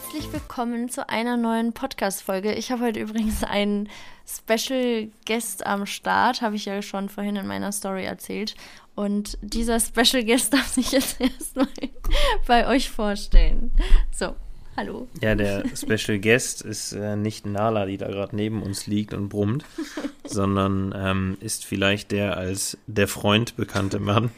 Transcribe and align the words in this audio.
herzlich 0.00 0.32
willkommen 0.32 0.88
zu 0.88 1.08
einer 1.08 1.36
neuen 1.36 1.72
Podcast-Folge. 1.72 2.52
Ich 2.54 2.70
habe 2.70 2.84
heute 2.84 3.00
übrigens 3.00 3.42
einen 3.42 3.88
Special 4.28 5.08
Guest 5.26 5.66
am 5.66 5.86
Start, 5.86 6.40
habe 6.40 6.54
ich 6.54 6.66
ja 6.66 6.82
schon 6.82 7.08
vorhin 7.08 7.34
in 7.34 7.48
meiner 7.48 7.72
Story 7.72 8.04
erzählt. 8.04 8.54
Und 8.94 9.38
dieser 9.42 9.80
Special 9.80 10.24
Guest 10.24 10.52
darf 10.52 10.68
sich 10.68 10.92
jetzt 10.92 11.20
erstmal 11.20 11.66
bei 12.46 12.68
euch 12.68 12.90
vorstellen. 12.90 13.72
So, 14.14 14.36
hallo. 14.76 15.08
Ja, 15.20 15.34
der 15.34 15.64
Special 15.74 16.20
Guest 16.20 16.62
ist 16.62 16.92
äh, 16.92 17.16
nicht 17.16 17.44
Nala, 17.44 17.84
die 17.86 17.96
da 17.96 18.06
gerade 18.06 18.36
neben 18.36 18.62
uns 18.62 18.86
liegt 18.86 19.14
und 19.14 19.28
brummt, 19.28 19.64
sondern 20.24 20.94
ähm, 20.96 21.38
ist 21.40 21.64
vielleicht 21.64 22.12
der 22.12 22.36
als 22.36 22.78
der 22.86 23.08
Freund 23.08 23.56
bekannte 23.56 23.98
Mann, 23.98 24.30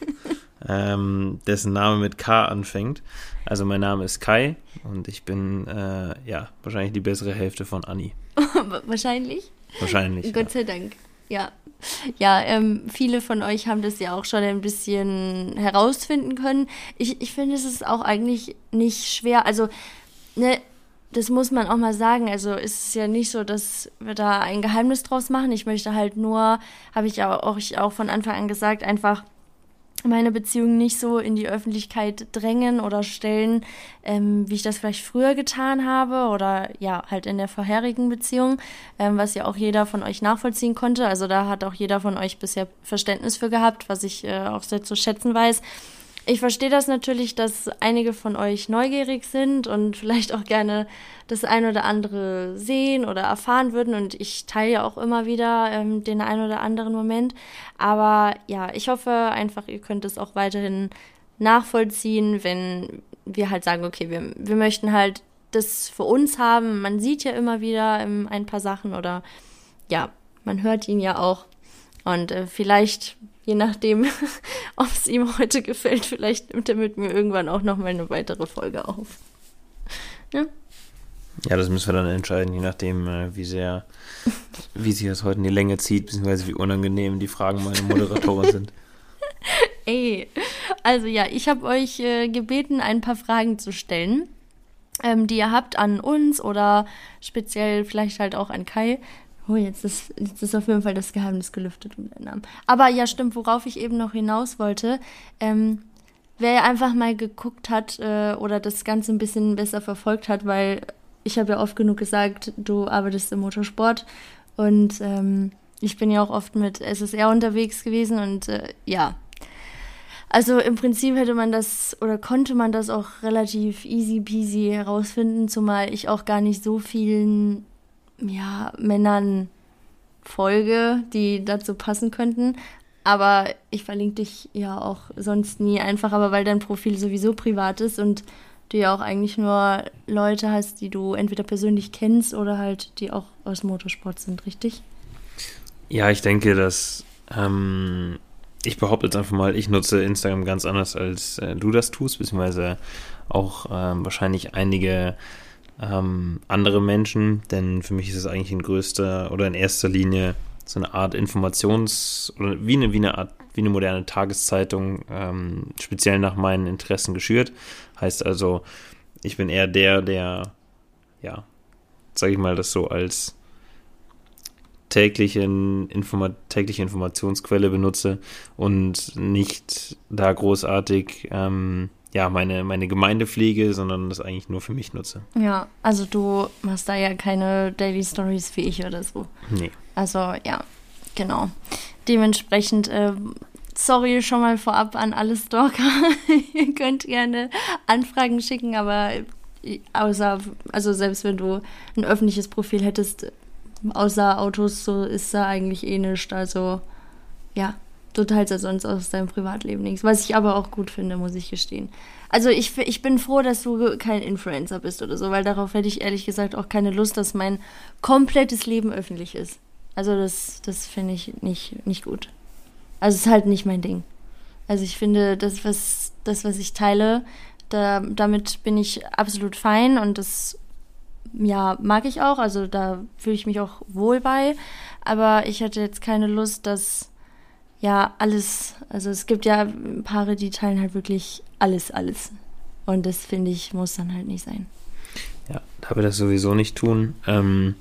ähm, 0.67 1.39
dessen 1.47 1.73
Name 1.73 1.97
mit 1.97 2.17
K 2.17 2.45
anfängt. 2.45 3.01
Also 3.45 3.65
mein 3.65 3.81
Name 3.81 4.05
ist 4.05 4.19
Kai 4.19 4.55
und 4.83 5.07
ich 5.07 5.23
bin 5.23 5.67
äh, 5.67 6.15
ja 6.25 6.49
wahrscheinlich 6.63 6.93
die 6.93 6.99
bessere 6.99 7.33
Hälfte 7.33 7.65
von 7.65 7.83
Anni. 7.83 8.13
Wahrscheinlich? 8.85 9.51
Wahrscheinlich. 9.79 10.33
Gott 10.33 10.51
sei 10.51 10.63
Dank. 10.63 10.95
Ja. 11.29 11.51
Ja, 12.19 12.41
ähm, 12.41 12.83
viele 12.93 13.21
von 13.21 13.41
euch 13.41 13.67
haben 13.67 13.81
das 13.81 13.99
ja 13.99 14.13
auch 14.13 14.25
schon 14.25 14.43
ein 14.43 14.61
bisschen 14.61 15.55
herausfinden 15.57 16.35
können. 16.35 16.67
Ich, 16.97 17.21
ich 17.21 17.33
finde, 17.33 17.55
es 17.55 17.65
ist 17.65 17.85
auch 17.85 18.01
eigentlich 18.01 18.55
nicht 18.71 19.07
schwer. 19.07 19.47
Also, 19.47 19.67
ne, 20.35 20.59
das 21.11 21.29
muss 21.29 21.51
man 21.51 21.67
auch 21.67 21.77
mal 21.77 21.93
sagen. 21.93 22.29
Also 22.29 22.51
es 22.51 22.87
ist 22.87 22.95
ja 22.95 23.07
nicht 23.07 23.31
so, 23.31 23.43
dass 23.43 23.91
wir 23.99 24.13
da 24.13 24.39
ein 24.39 24.61
Geheimnis 24.61 25.03
draus 25.03 25.29
machen. 25.29 25.51
Ich 25.51 25.65
möchte 25.65 25.93
halt 25.93 26.17
nur, 26.17 26.59
habe 26.93 27.07
ich 27.07 27.23
auch, 27.23 27.43
auch, 27.43 27.57
ich 27.57 27.77
auch 27.77 27.91
von 27.91 28.09
Anfang 28.09 28.35
an 28.35 28.47
gesagt, 28.47 28.83
einfach 28.83 29.23
meine 30.03 30.31
Beziehung 30.31 30.77
nicht 30.77 30.99
so 30.99 31.17
in 31.17 31.35
die 31.35 31.47
Öffentlichkeit 31.47 32.27
drängen 32.31 32.79
oder 32.79 33.03
stellen, 33.03 33.65
ähm, 34.03 34.49
wie 34.49 34.55
ich 34.55 34.61
das 34.61 34.77
vielleicht 34.77 35.03
früher 35.03 35.35
getan 35.35 35.85
habe 35.85 36.31
oder 36.33 36.69
ja, 36.79 37.03
halt 37.09 37.25
in 37.25 37.37
der 37.37 37.47
vorherigen 37.47 38.09
Beziehung, 38.09 38.57
ähm, 38.99 39.17
was 39.17 39.35
ja 39.35 39.45
auch 39.45 39.55
jeder 39.55 39.85
von 39.85 40.03
euch 40.03 40.21
nachvollziehen 40.21 40.75
konnte. 40.75 41.07
Also 41.07 41.27
da 41.27 41.47
hat 41.47 41.63
auch 41.63 41.73
jeder 41.73 41.99
von 41.99 42.17
euch 42.17 42.37
bisher 42.37 42.67
Verständnis 42.83 43.37
für 43.37 43.49
gehabt, 43.49 43.89
was 43.89 44.03
ich 44.03 44.23
äh, 44.23 44.47
auch 44.47 44.63
sehr 44.63 44.83
zu 44.83 44.95
schätzen 44.95 45.33
weiß. 45.33 45.61
Ich 46.27 46.39
verstehe 46.39 46.69
das 46.69 46.87
natürlich, 46.87 47.33
dass 47.33 47.67
einige 47.79 48.13
von 48.13 48.35
euch 48.35 48.69
neugierig 48.69 49.25
sind 49.25 49.65
und 49.65 49.97
vielleicht 49.97 50.33
auch 50.33 50.43
gerne 50.43 50.87
das 51.27 51.43
ein 51.43 51.65
oder 51.65 51.83
andere 51.83 52.57
sehen 52.57 53.05
oder 53.05 53.21
erfahren 53.21 53.73
würden. 53.73 53.95
Und 53.95 54.13
ich 54.13 54.45
teile 54.45 54.71
ja 54.71 54.83
auch 54.83 54.97
immer 54.97 55.25
wieder 55.25 55.71
ähm, 55.71 56.03
den 56.03 56.21
ein 56.21 56.39
oder 56.39 56.61
anderen 56.61 56.93
Moment. 56.93 57.33
Aber 57.77 58.35
ja, 58.45 58.71
ich 58.73 58.87
hoffe 58.87 59.11
einfach, 59.11 59.67
ihr 59.67 59.79
könnt 59.79 60.05
es 60.05 60.19
auch 60.19 60.35
weiterhin 60.35 60.91
nachvollziehen, 61.39 62.43
wenn 62.43 63.01
wir 63.25 63.49
halt 63.49 63.63
sagen, 63.63 63.83
okay, 63.83 64.11
wir, 64.11 64.31
wir 64.35 64.55
möchten 64.55 64.91
halt 64.91 65.23
das 65.49 65.89
für 65.89 66.03
uns 66.03 66.37
haben. 66.37 66.81
Man 66.81 66.99
sieht 66.99 67.23
ja 67.23 67.31
immer 67.31 67.61
wieder 67.61 67.99
ähm, 67.99 68.27
ein 68.29 68.45
paar 68.45 68.59
Sachen 68.59 68.93
oder 68.93 69.23
ja, 69.89 70.09
man 70.43 70.61
hört 70.61 70.87
ihn 70.87 70.99
ja 70.99 71.17
auch. 71.17 71.45
Und 72.03 72.31
äh, 72.31 72.45
vielleicht 72.45 73.17
Je 73.43 73.55
nachdem, 73.55 74.05
ob 74.75 74.87
es 74.87 75.07
ihm 75.07 75.37
heute 75.37 75.61
gefällt, 75.61 76.05
vielleicht 76.05 76.53
nimmt 76.53 76.69
er 76.69 76.75
mit 76.75 76.97
mir 76.97 77.11
irgendwann 77.11 77.49
auch 77.49 77.61
noch 77.61 77.77
mal 77.77 77.87
eine 77.87 78.09
weitere 78.09 78.45
Folge 78.45 78.87
auf. 78.87 79.07
Ja? 80.33 80.45
Ja, 81.49 81.57
das 81.57 81.69
müssen 81.69 81.87
wir 81.87 81.93
dann 81.93 82.07
entscheiden, 82.07 82.53
je 82.53 82.59
nachdem, 82.59 83.07
äh, 83.07 83.35
wie 83.35 83.45
sehr, 83.45 83.85
wie 84.75 84.91
sich 84.91 85.07
das 85.07 85.23
heute 85.23 85.37
in 85.37 85.43
die 85.43 85.49
Länge 85.49 85.77
zieht, 85.77 86.07
beziehungsweise 86.07 86.47
wie 86.47 86.53
unangenehm 86.53 87.19
die 87.19 87.27
Fragen 87.27 87.63
meiner 87.63 87.81
Moderatorin 87.81 88.51
sind. 88.51 88.73
Ey, 89.85 90.27
also 90.83 91.07
ja, 91.07 91.25
ich 91.25 91.49
habe 91.49 91.65
euch 91.65 91.99
äh, 91.99 92.27
gebeten, 92.27 92.79
ein 92.79 93.01
paar 93.01 93.15
Fragen 93.15 93.57
zu 93.57 93.71
stellen, 93.71 94.29
ähm, 95.03 95.25
die 95.25 95.37
ihr 95.37 95.51
habt 95.51 95.79
an 95.79 95.99
uns 95.99 96.39
oder 96.39 96.85
speziell 97.21 97.85
vielleicht 97.85 98.19
halt 98.19 98.35
auch 98.35 98.51
an 98.51 98.65
Kai. 98.65 98.99
Oh, 99.51 99.57
jetzt 99.57 99.83
ist, 99.83 100.13
jetzt 100.17 100.41
ist 100.41 100.55
auf 100.55 100.67
jeden 100.67 100.81
Fall 100.81 100.93
das 100.93 101.11
Geheimnis 101.11 101.51
gelüftet 101.51 101.97
um 101.97 102.09
den 102.09 102.23
Namen. 102.23 102.41
Aber 102.67 102.87
ja, 102.87 103.05
stimmt, 103.05 103.35
worauf 103.35 103.65
ich 103.65 103.77
eben 103.77 103.97
noch 103.97 104.13
hinaus 104.13 104.59
wollte. 104.59 104.97
Ähm, 105.41 105.79
wer 106.39 106.63
einfach 106.63 106.93
mal 106.93 107.17
geguckt 107.17 107.69
hat 107.69 107.99
äh, 107.99 108.33
oder 108.35 108.61
das 108.61 108.85
Ganze 108.85 109.11
ein 109.11 109.17
bisschen 109.17 109.57
besser 109.57 109.81
verfolgt 109.81 110.29
hat, 110.29 110.45
weil 110.45 110.81
ich 111.23 111.37
habe 111.37 111.53
ja 111.53 111.59
oft 111.59 111.75
genug 111.75 111.97
gesagt, 111.97 112.53
du 112.55 112.87
arbeitest 112.87 113.33
im 113.33 113.41
Motorsport 113.41 114.05
und 114.55 115.01
ähm, 115.01 115.51
ich 115.81 115.97
bin 115.97 116.11
ja 116.11 116.23
auch 116.23 116.29
oft 116.29 116.55
mit 116.55 116.79
SSR 116.79 117.29
unterwegs 117.29 117.83
gewesen 117.83 118.19
und 118.19 118.47
äh, 118.47 118.69
ja. 118.85 119.15
Also 120.29 120.59
im 120.59 120.75
Prinzip 120.75 121.17
hätte 121.17 121.33
man 121.33 121.51
das 121.51 121.97
oder 121.99 122.17
konnte 122.17 122.55
man 122.55 122.71
das 122.71 122.89
auch 122.89 123.21
relativ 123.21 123.83
easy 123.83 124.21
peasy 124.21 124.69
herausfinden, 124.71 125.49
zumal 125.49 125.93
ich 125.93 126.07
auch 126.07 126.23
gar 126.23 126.39
nicht 126.39 126.63
so 126.63 126.79
vielen 126.79 127.65
ja, 128.21 128.73
Männern 128.77 129.49
folge, 130.23 131.03
die 131.13 131.43
dazu 131.43 131.73
passen 131.73 132.11
könnten. 132.11 132.55
Aber 133.03 133.45
ich 133.71 133.83
verlinke 133.83 134.15
dich 134.15 134.49
ja 134.53 134.79
auch 134.79 135.01
sonst 135.15 135.59
nie 135.59 135.79
einfach, 135.79 136.11
aber 136.11 136.31
weil 136.31 136.43
dein 136.43 136.59
Profil 136.59 136.97
sowieso 136.97 137.33
privat 137.33 137.81
ist 137.81 137.97
und 137.97 138.23
du 138.69 138.77
ja 138.77 138.93
auch 138.93 139.01
eigentlich 139.01 139.37
nur 139.37 139.83
Leute 140.07 140.51
hast, 140.51 140.81
die 140.81 140.89
du 140.89 141.13
entweder 141.13 141.43
persönlich 141.43 141.91
kennst 141.91 142.33
oder 142.33 142.57
halt 142.57 142.99
die 142.99 143.11
auch 143.11 143.25
aus 143.43 143.63
Motorsport 143.63 144.19
sind, 144.19 144.45
richtig? 144.45 144.83
Ja, 145.89 146.09
ich 146.09 146.21
denke, 146.21 146.53
dass 146.55 147.03
ähm, 147.35 148.19
ich 148.63 148.77
behaupte 148.77 149.07
jetzt 149.07 149.15
einfach 149.15 149.35
mal, 149.35 149.55
ich 149.55 149.67
nutze 149.67 150.03
Instagram 150.03 150.45
ganz 150.45 150.65
anders 150.65 150.95
als 150.95 151.39
äh, 151.39 151.55
du 151.55 151.71
das 151.71 151.91
tust, 151.91 152.19
beziehungsweise 152.19 152.77
auch 153.29 153.65
ähm, 153.71 154.05
wahrscheinlich 154.05 154.53
einige 154.53 155.15
ähm, 155.79 156.39
andere 156.47 156.81
Menschen, 156.81 157.41
denn 157.51 157.81
für 157.81 157.93
mich 157.93 158.09
ist 158.09 158.15
es 158.15 158.25
eigentlich 158.25 158.51
in 158.51 158.61
größter 158.61 159.31
oder 159.31 159.47
in 159.47 159.53
erster 159.53 159.89
Linie 159.89 160.35
so 160.65 160.79
eine 160.79 160.93
Art 160.93 161.15
Informations- 161.15 162.33
oder 162.39 162.65
wie 162.65 162.75
eine, 162.75 162.93
wie 162.93 162.97
eine 162.97 163.17
Art, 163.17 163.33
wie 163.53 163.61
eine 163.61 163.69
moderne 163.69 164.05
Tageszeitung, 164.05 165.03
ähm, 165.09 165.67
speziell 165.79 166.19
nach 166.19 166.35
meinen 166.35 166.67
Interessen 166.67 167.13
geschürt. 167.13 167.51
Heißt 167.99 168.25
also, 168.25 168.63
ich 169.23 169.37
bin 169.37 169.49
eher 169.49 169.67
der, 169.67 170.01
der, 170.01 170.53
ja, 171.21 171.43
sage 172.15 172.33
ich 172.33 172.37
mal, 172.37 172.55
das 172.55 172.71
so 172.71 172.87
als 172.87 173.35
täglichen 174.89 175.89
Informa 175.89 176.31
tägliche 176.49 176.81
Informationsquelle 176.81 177.69
benutze 177.69 178.19
und 178.57 179.15
nicht 179.15 179.97
da 180.09 180.31
großartig 180.33 181.29
ähm, 181.31 181.89
ja, 182.13 182.29
meine, 182.29 182.63
meine 182.63 182.87
Gemeindepflege, 182.87 183.73
sondern 183.73 184.09
das 184.09 184.19
eigentlich 184.19 184.49
nur 184.49 184.61
für 184.61 184.73
mich 184.73 184.93
nutze. 184.93 185.21
Ja, 185.39 185.67
also 185.81 186.05
du 186.05 186.47
machst 186.61 186.89
da 186.89 186.95
ja 186.95 187.13
keine 187.13 187.71
Daily 187.71 188.03
Stories 188.03 188.55
wie 188.57 188.61
ich 188.61 188.85
oder 188.85 189.03
so. 189.03 189.27
Nee. 189.49 189.71
Also 189.95 190.19
ja, 190.45 190.63
genau. 191.15 191.49
Dementsprechend, 192.07 192.89
äh, 192.89 193.13
sorry 193.75 194.21
schon 194.21 194.41
mal 194.41 194.57
vorab 194.57 194.95
an 194.95 195.13
alle 195.13 195.37
Stalker. 195.37 195.83
Ihr 196.53 196.73
könnt 196.75 197.03
gerne 197.03 197.49
Anfragen 197.87 198.41
schicken, 198.41 198.75
aber 198.75 199.11
außer, 199.93 200.39
also 200.71 200.91
selbst 200.91 201.23
wenn 201.23 201.37
du 201.37 201.61
ein 201.95 202.03
öffentliches 202.03 202.49
Profil 202.49 202.83
hättest, 202.83 203.31
außer 203.93 204.39
Autos, 204.39 204.83
so 204.83 205.03
ist 205.03 205.33
da 205.33 205.45
eigentlich 205.45 205.87
eh 205.87 205.97
nichts. 205.97 206.33
Also 206.33 206.81
ja, 207.55 207.75
Du 208.13 208.25
teilst 208.25 208.51
ja 208.51 208.57
sonst 208.57 208.85
aus 208.85 209.09
deinem 209.09 209.27
Privatleben 209.27 209.83
nichts. 209.83 210.03
Was 210.03 210.25
ich 210.25 210.35
aber 210.35 210.55
auch 210.55 210.71
gut 210.71 210.89
finde, 210.91 211.17
muss 211.17 211.35
ich 211.35 211.49
gestehen. 211.49 211.89
Also 212.29 212.49
ich, 212.49 212.77
ich 212.77 213.01
bin 213.01 213.19
froh, 213.19 213.41
dass 213.41 213.63
du 213.63 213.97
kein 213.97 214.21
Influencer 214.21 214.79
bist 214.79 215.01
oder 215.01 215.17
so, 215.17 215.31
weil 215.31 215.43
darauf 215.43 215.73
hätte 215.73 215.87
ich 215.87 216.01
ehrlich 216.01 216.25
gesagt 216.25 216.55
auch 216.55 216.69
keine 216.69 216.91
Lust, 216.91 217.17
dass 217.17 217.33
mein 217.33 217.59
komplettes 218.01 218.65
Leben 218.65 218.91
öffentlich 218.91 219.35
ist. 219.35 219.59
Also 219.95 220.15
das, 220.15 220.61
das 220.61 220.87
finde 220.87 221.13
ich 221.13 221.41
nicht, 221.41 221.85
nicht 221.85 222.05
gut. 222.05 222.29
Also 222.99 223.15
es 223.15 223.25
ist 223.25 223.31
halt 223.31 223.45
nicht 223.45 223.65
mein 223.65 223.81
Ding. 223.81 224.03
Also 224.67 224.83
ich 224.83 224.97
finde, 224.97 225.35
das, 225.35 225.65
was, 225.65 226.13
das, 226.23 226.45
was 226.45 226.57
ich 226.57 226.73
teile, 226.73 227.23
da, 227.69 227.99
damit 227.99 228.63
bin 228.63 228.77
ich 228.77 229.05
absolut 229.07 229.55
fein 229.55 229.97
und 229.97 230.17
das 230.17 230.57
ja, 231.33 231.77
mag 231.81 232.05
ich 232.05 232.21
auch. 232.21 232.39
Also 232.39 232.67
da 232.67 232.99
fühle 233.17 233.35
ich 233.35 233.45
mich 233.45 233.59
auch 233.59 233.81
wohl 233.87 234.21
bei. 234.21 234.55
Aber 235.03 235.47
ich 235.47 235.61
hätte 235.61 235.81
jetzt 235.81 236.01
keine 236.01 236.27
Lust, 236.27 236.65
dass 236.65 237.10
ja, 237.81 238.13
alles. 238.19 238.75
Also 238.89 239.09
es 239.09 239.25
gibt 239.25 239.45
ja 239.45 239.67
Paare, 240.03 240.35
die 240.35 240.51
teilen 240.51 240.79
halt 240.79 240.93
wirklich 240.93 241.43
alles, 241.59 241.91
alles. 241.91 242.31
Und 242.85 243.05
das 243.05 243.17
finde 243.17 243.51
ich, 243.51 243.73
muss 243.73 243.95
dann 243.95 244.13
halt 244.13 244.27
nicht 244.27 244.45
sein. 244.45 244.67
Ja, 245.49 245.61
da 245.81 245.95
wir 245.95 246.03
das 246.03 246.17
sowieso 246.17 246.53
nicht 246.53 246.75
tun, 246.75 247.15
ähm, 247.27 247.75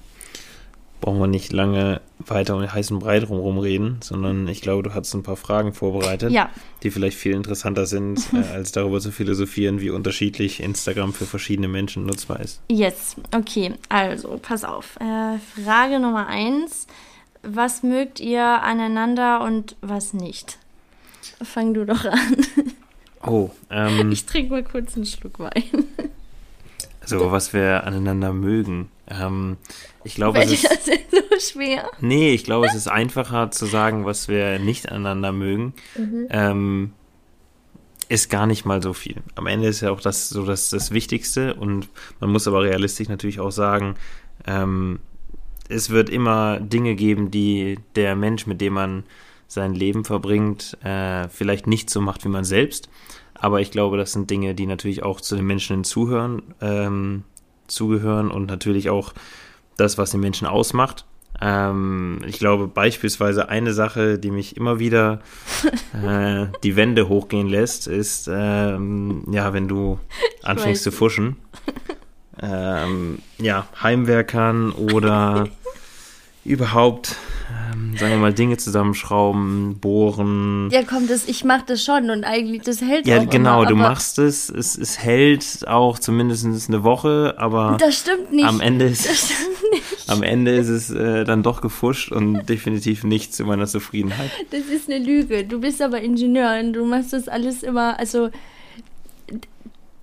brauchen 1.01 1.19
wir 1.19 1.27
nicht 1.27 1.53
lange 1.53 2.01
weiter 2.19 2.55
um 2.55 2.61
den 2.61 2.73
heißen 2.73 2.99
Brei 2.99 3.21
drumherum 3.21 3.59
reden, 3.59 3.99
sondern 4.03 4.47
ich 4.49 4.61
glaube, 4.61 4.83
du 4.83 4.95
hast 4.95 5.15
ein 5.15 5.23
paar 5.23 5.37
Fragen 5.37 5.73
vorbereitet, 5.73 6.31
ja. 6.31 6.51
die 6.83 6.91
vielleicht 6.91 7.17
viel 7.17 7.33
interessanter 7.33 7.87
sind, 7.87 8.21
äh, 8.33 8.55
als 8.55 8.73
darüber 8.73 9.01
zu 9.01 9.11
philosophieren, 9.11 9.81
wie 9.81 9.91
unterschiedlich 9.91 10.61
Instagram 10.61 11.13
für 11.13 11.27
verschiedene 11.27 11.69
Menschen 11.69 12.07
nutzbar 12.07 12.41
ist. 12.41 12.61
Yes, 12.71 13.17
okay, 13.35 13.75
also 13.89 14.39
pass 14.41 14.65
auf. 14.65 14.97
Äh, 14.97 15.39
Frage 15.63 16.01
Nummer 16.01 16.27
eins 16.27 16.87
was 17.43 17.83
mögt 17.83 18.21
ihr 18.21 18.45
aneinander 18.45 19.43
und 19.43 19.77
was 19.81 20.13
nicht? 20.13 20.59
Fang 21.43 21.75
du 21.75 21.85
doch 21.85 22.05
an. 22.05 22.37
Oh, 23.23 23.51
ähm. 23.69 24.11
Ich 24.13 24.25
trinke 24.25 24.51
mal 24.51 24.65
kurz 24.65 24.97
einen 24.97 25.05
Schluck 25.05 25.39
Wein. 25.41 25.85
Also 27.03 27.31
was 27.31 27.53
wir 27.53 27.85
aneinander 27.85 28.33
mögen. 28.33 28.89
Ähm, 29.09 29.59
ich 30.05 30.15
glaube, 30.15 30.39
Fällt 30.39 30.53
es 30.53 30.65
ist, 30.65 30.71
das 30.71 30.87
jetzt 30.87 31.11
so 31.11 31.53
schwer? 31.53 31.91
nee, 32.01 32.33
ich 32.33 32.45
glaube, 32.45 32.67
es 32.67 32.75
ist 32.75 32.89
einfacher 32.89 33.51
zu 33.51 33.67
sagen, 33.67 34.07
was 34.07 34.29
wir 34.29 34.59
nicht 34.59 34.89
aneinander 34.89 35.33
mögen. 35.33 35.75
Ähm, 36.31 36.95
ist 38.09 38.31
gar 38.31 38.47
nicht 38.47 38.65
mal 38.65 38.83
so 38.83 38.93
viel. 38.93 39.17
Am 39.35 39.47
Ende 39.47 39.69
ist 39.69 39.83
ja 39.83 39.91
auch 39.91 40.01
das 40.01 40.31
so 40.31 40.47
das, 40.47 40.71
das 40.71 40.91
Wichtigste 40.91 41.55
und 41.55 41.89
man 42.21 42.31
muss 42.31 42.49
aber 42.49 42.63
realistisch 42.63 43.09
natürlich 43.09 43.39
auch 43.39 43.53
sagen, 43.53 43.97
ähm, 44.47 44.99
es 45.71 45.91
wird 45.91 46.11
immer 46.11 46.61
Dinge 46.61 46.95
geben, 46.95 47.31
die 47.31 47.79
der 47.97 48.17
Mensch, 48.17 48.47
mit 48.47 48.61
dem 48.61 48.75
man 48.75 49.05
sein 49.47 49.75
Leben 49.75 50.05
verbringt, 50.05 50.77
äh, 50.85 51.29
vielleicht 51.29 51.67
nicht 51.67 51.91
so 51.91 52.01
macht 52.01 52.25
wie 52.25 52.29
man 52.29 52.45
selbst. 52.45 52.89
Aber 53.35 53.61
ich 53.61 53.71
glaube, 53.71 53.97
das 53.97 54.13
sind 54.13 54.31
Dinge, 54.31 54.55
die 54.55 54.67
natürlich 54.67 55.03
auch 55.03 55.21
zu 55.21 55.35
den 55.35 55.47
Menschen 55.47 55.77
hinzuhören, 55.77 56.43
ähm, 56.61 57.25
zugehören 57.67 58.31
und 58.31 58.47
natürlich 58.47 58.91
auch 58.91 59.13
das, 59.77 59.99
was 59.99 60.11
den 60.11 60.21
Menschen 60.21 60.47
ausmacht. 60.47 61.07
Ähm, 61.41 62.21
ich 62.27 62.39
glaube 62.39 62.69
beispielsweise 62.69 63.49
eine 63.49 63.73
Sache, 63.73 64.19
die 64.19 64.31
mich 64.31 64.57
immer 64.57 64.79
wieder 64.79 65.21
äh, 65.95 66.47
die 66.63 66.77
Wände 66.77 67.09
hochgehen 67.09 67.49
lässt, 67.49 67.87
ist, 67.87 68.29
ähm, 68.31 69.25
ja, 69.31 69.53
wenn 69.53 69.67
du 69.67 69.99
anfängst 70.43 70.81
weiß. 70.81 70.83
zu 70.83 70.93
fuschen. 70.93 71.37
Ähm, 72.43 73.19
ja, 73.39 73.67
Heimwerkern 73.83 74.73
oder 74.73 75.49
überhaupt, 76.45 77.17
ähm, 77.73 77.97
sagen 77.99 78.13
wir 78.13 78.19
mal, 78.19 78.33
Dinge 78.33 78.57
zusammenschrauben, 78.57 79.79
bohren. 79.79 80.71
Ja, 80.73 80.83
komm, 80.83 81.07
das, 81.07 81.29
ich 81.29 81.45
mach 81.45 81.63
das 81.63 81.85
schon 81.85 82.09
und 82.11 82.25
eigentlich, 82.25 82.63
das 82.63 82.81
hält 82.81 83.07
Ja, 83.07 83.21
auch 83.21 83.29
genau, 83.29 83.61
immer, 83.61 83.69
du 83.71 83.77
machst 83.77 84.19
es, 84.19 84.49
es, 84.49 84.77
es 84.79 84.99
hält 84.99 85.69
auch 85.69 85.99
zumindest 85.99 86.47
eine 86.69 86.83
Woche, 86.83 87.35
aber 87.37 87.77
Das 87.79 87.99
stimmt 88.01 88.33
nicht. 88.33 88.47
am 88.47 88.61
Ende 88.61 88.87
ist, 88.87 89.07
Das 89.09 89.19
stimmt 89.31 89.63
nicht. 89.73 90.09
am 90.11 90.23
Ende 90.23 90.53
ist 90.53 90.69
es 90.69 90.91
äh, 90.91 91.25
dann 91.25 91.43
doch 91.43 91.61
gefuscht 91.61 92.11
und 92.11 92.47
definitiv 92.49 93.05
nicht 93.05 93.35
zu 93.35 93.45
meiner 93.45 93.67
Zufriedenheit. 93.67 94.31
Das 94.51 94.63
ist 94.63 94.89
eine 94.91 95.05
Lüge. 95.05 95.45
Du 95.45 95.61
bist 95.61 95.83
aber 95.83 96.01
Ingenieur 96.01 96.59
und 96.61 96.73
du 96.73 96.85
machst 96.87 97.13
das 97.13 97.29
alles 97.29 97.63
immer, 97.63 97.99
also 97.99 98.31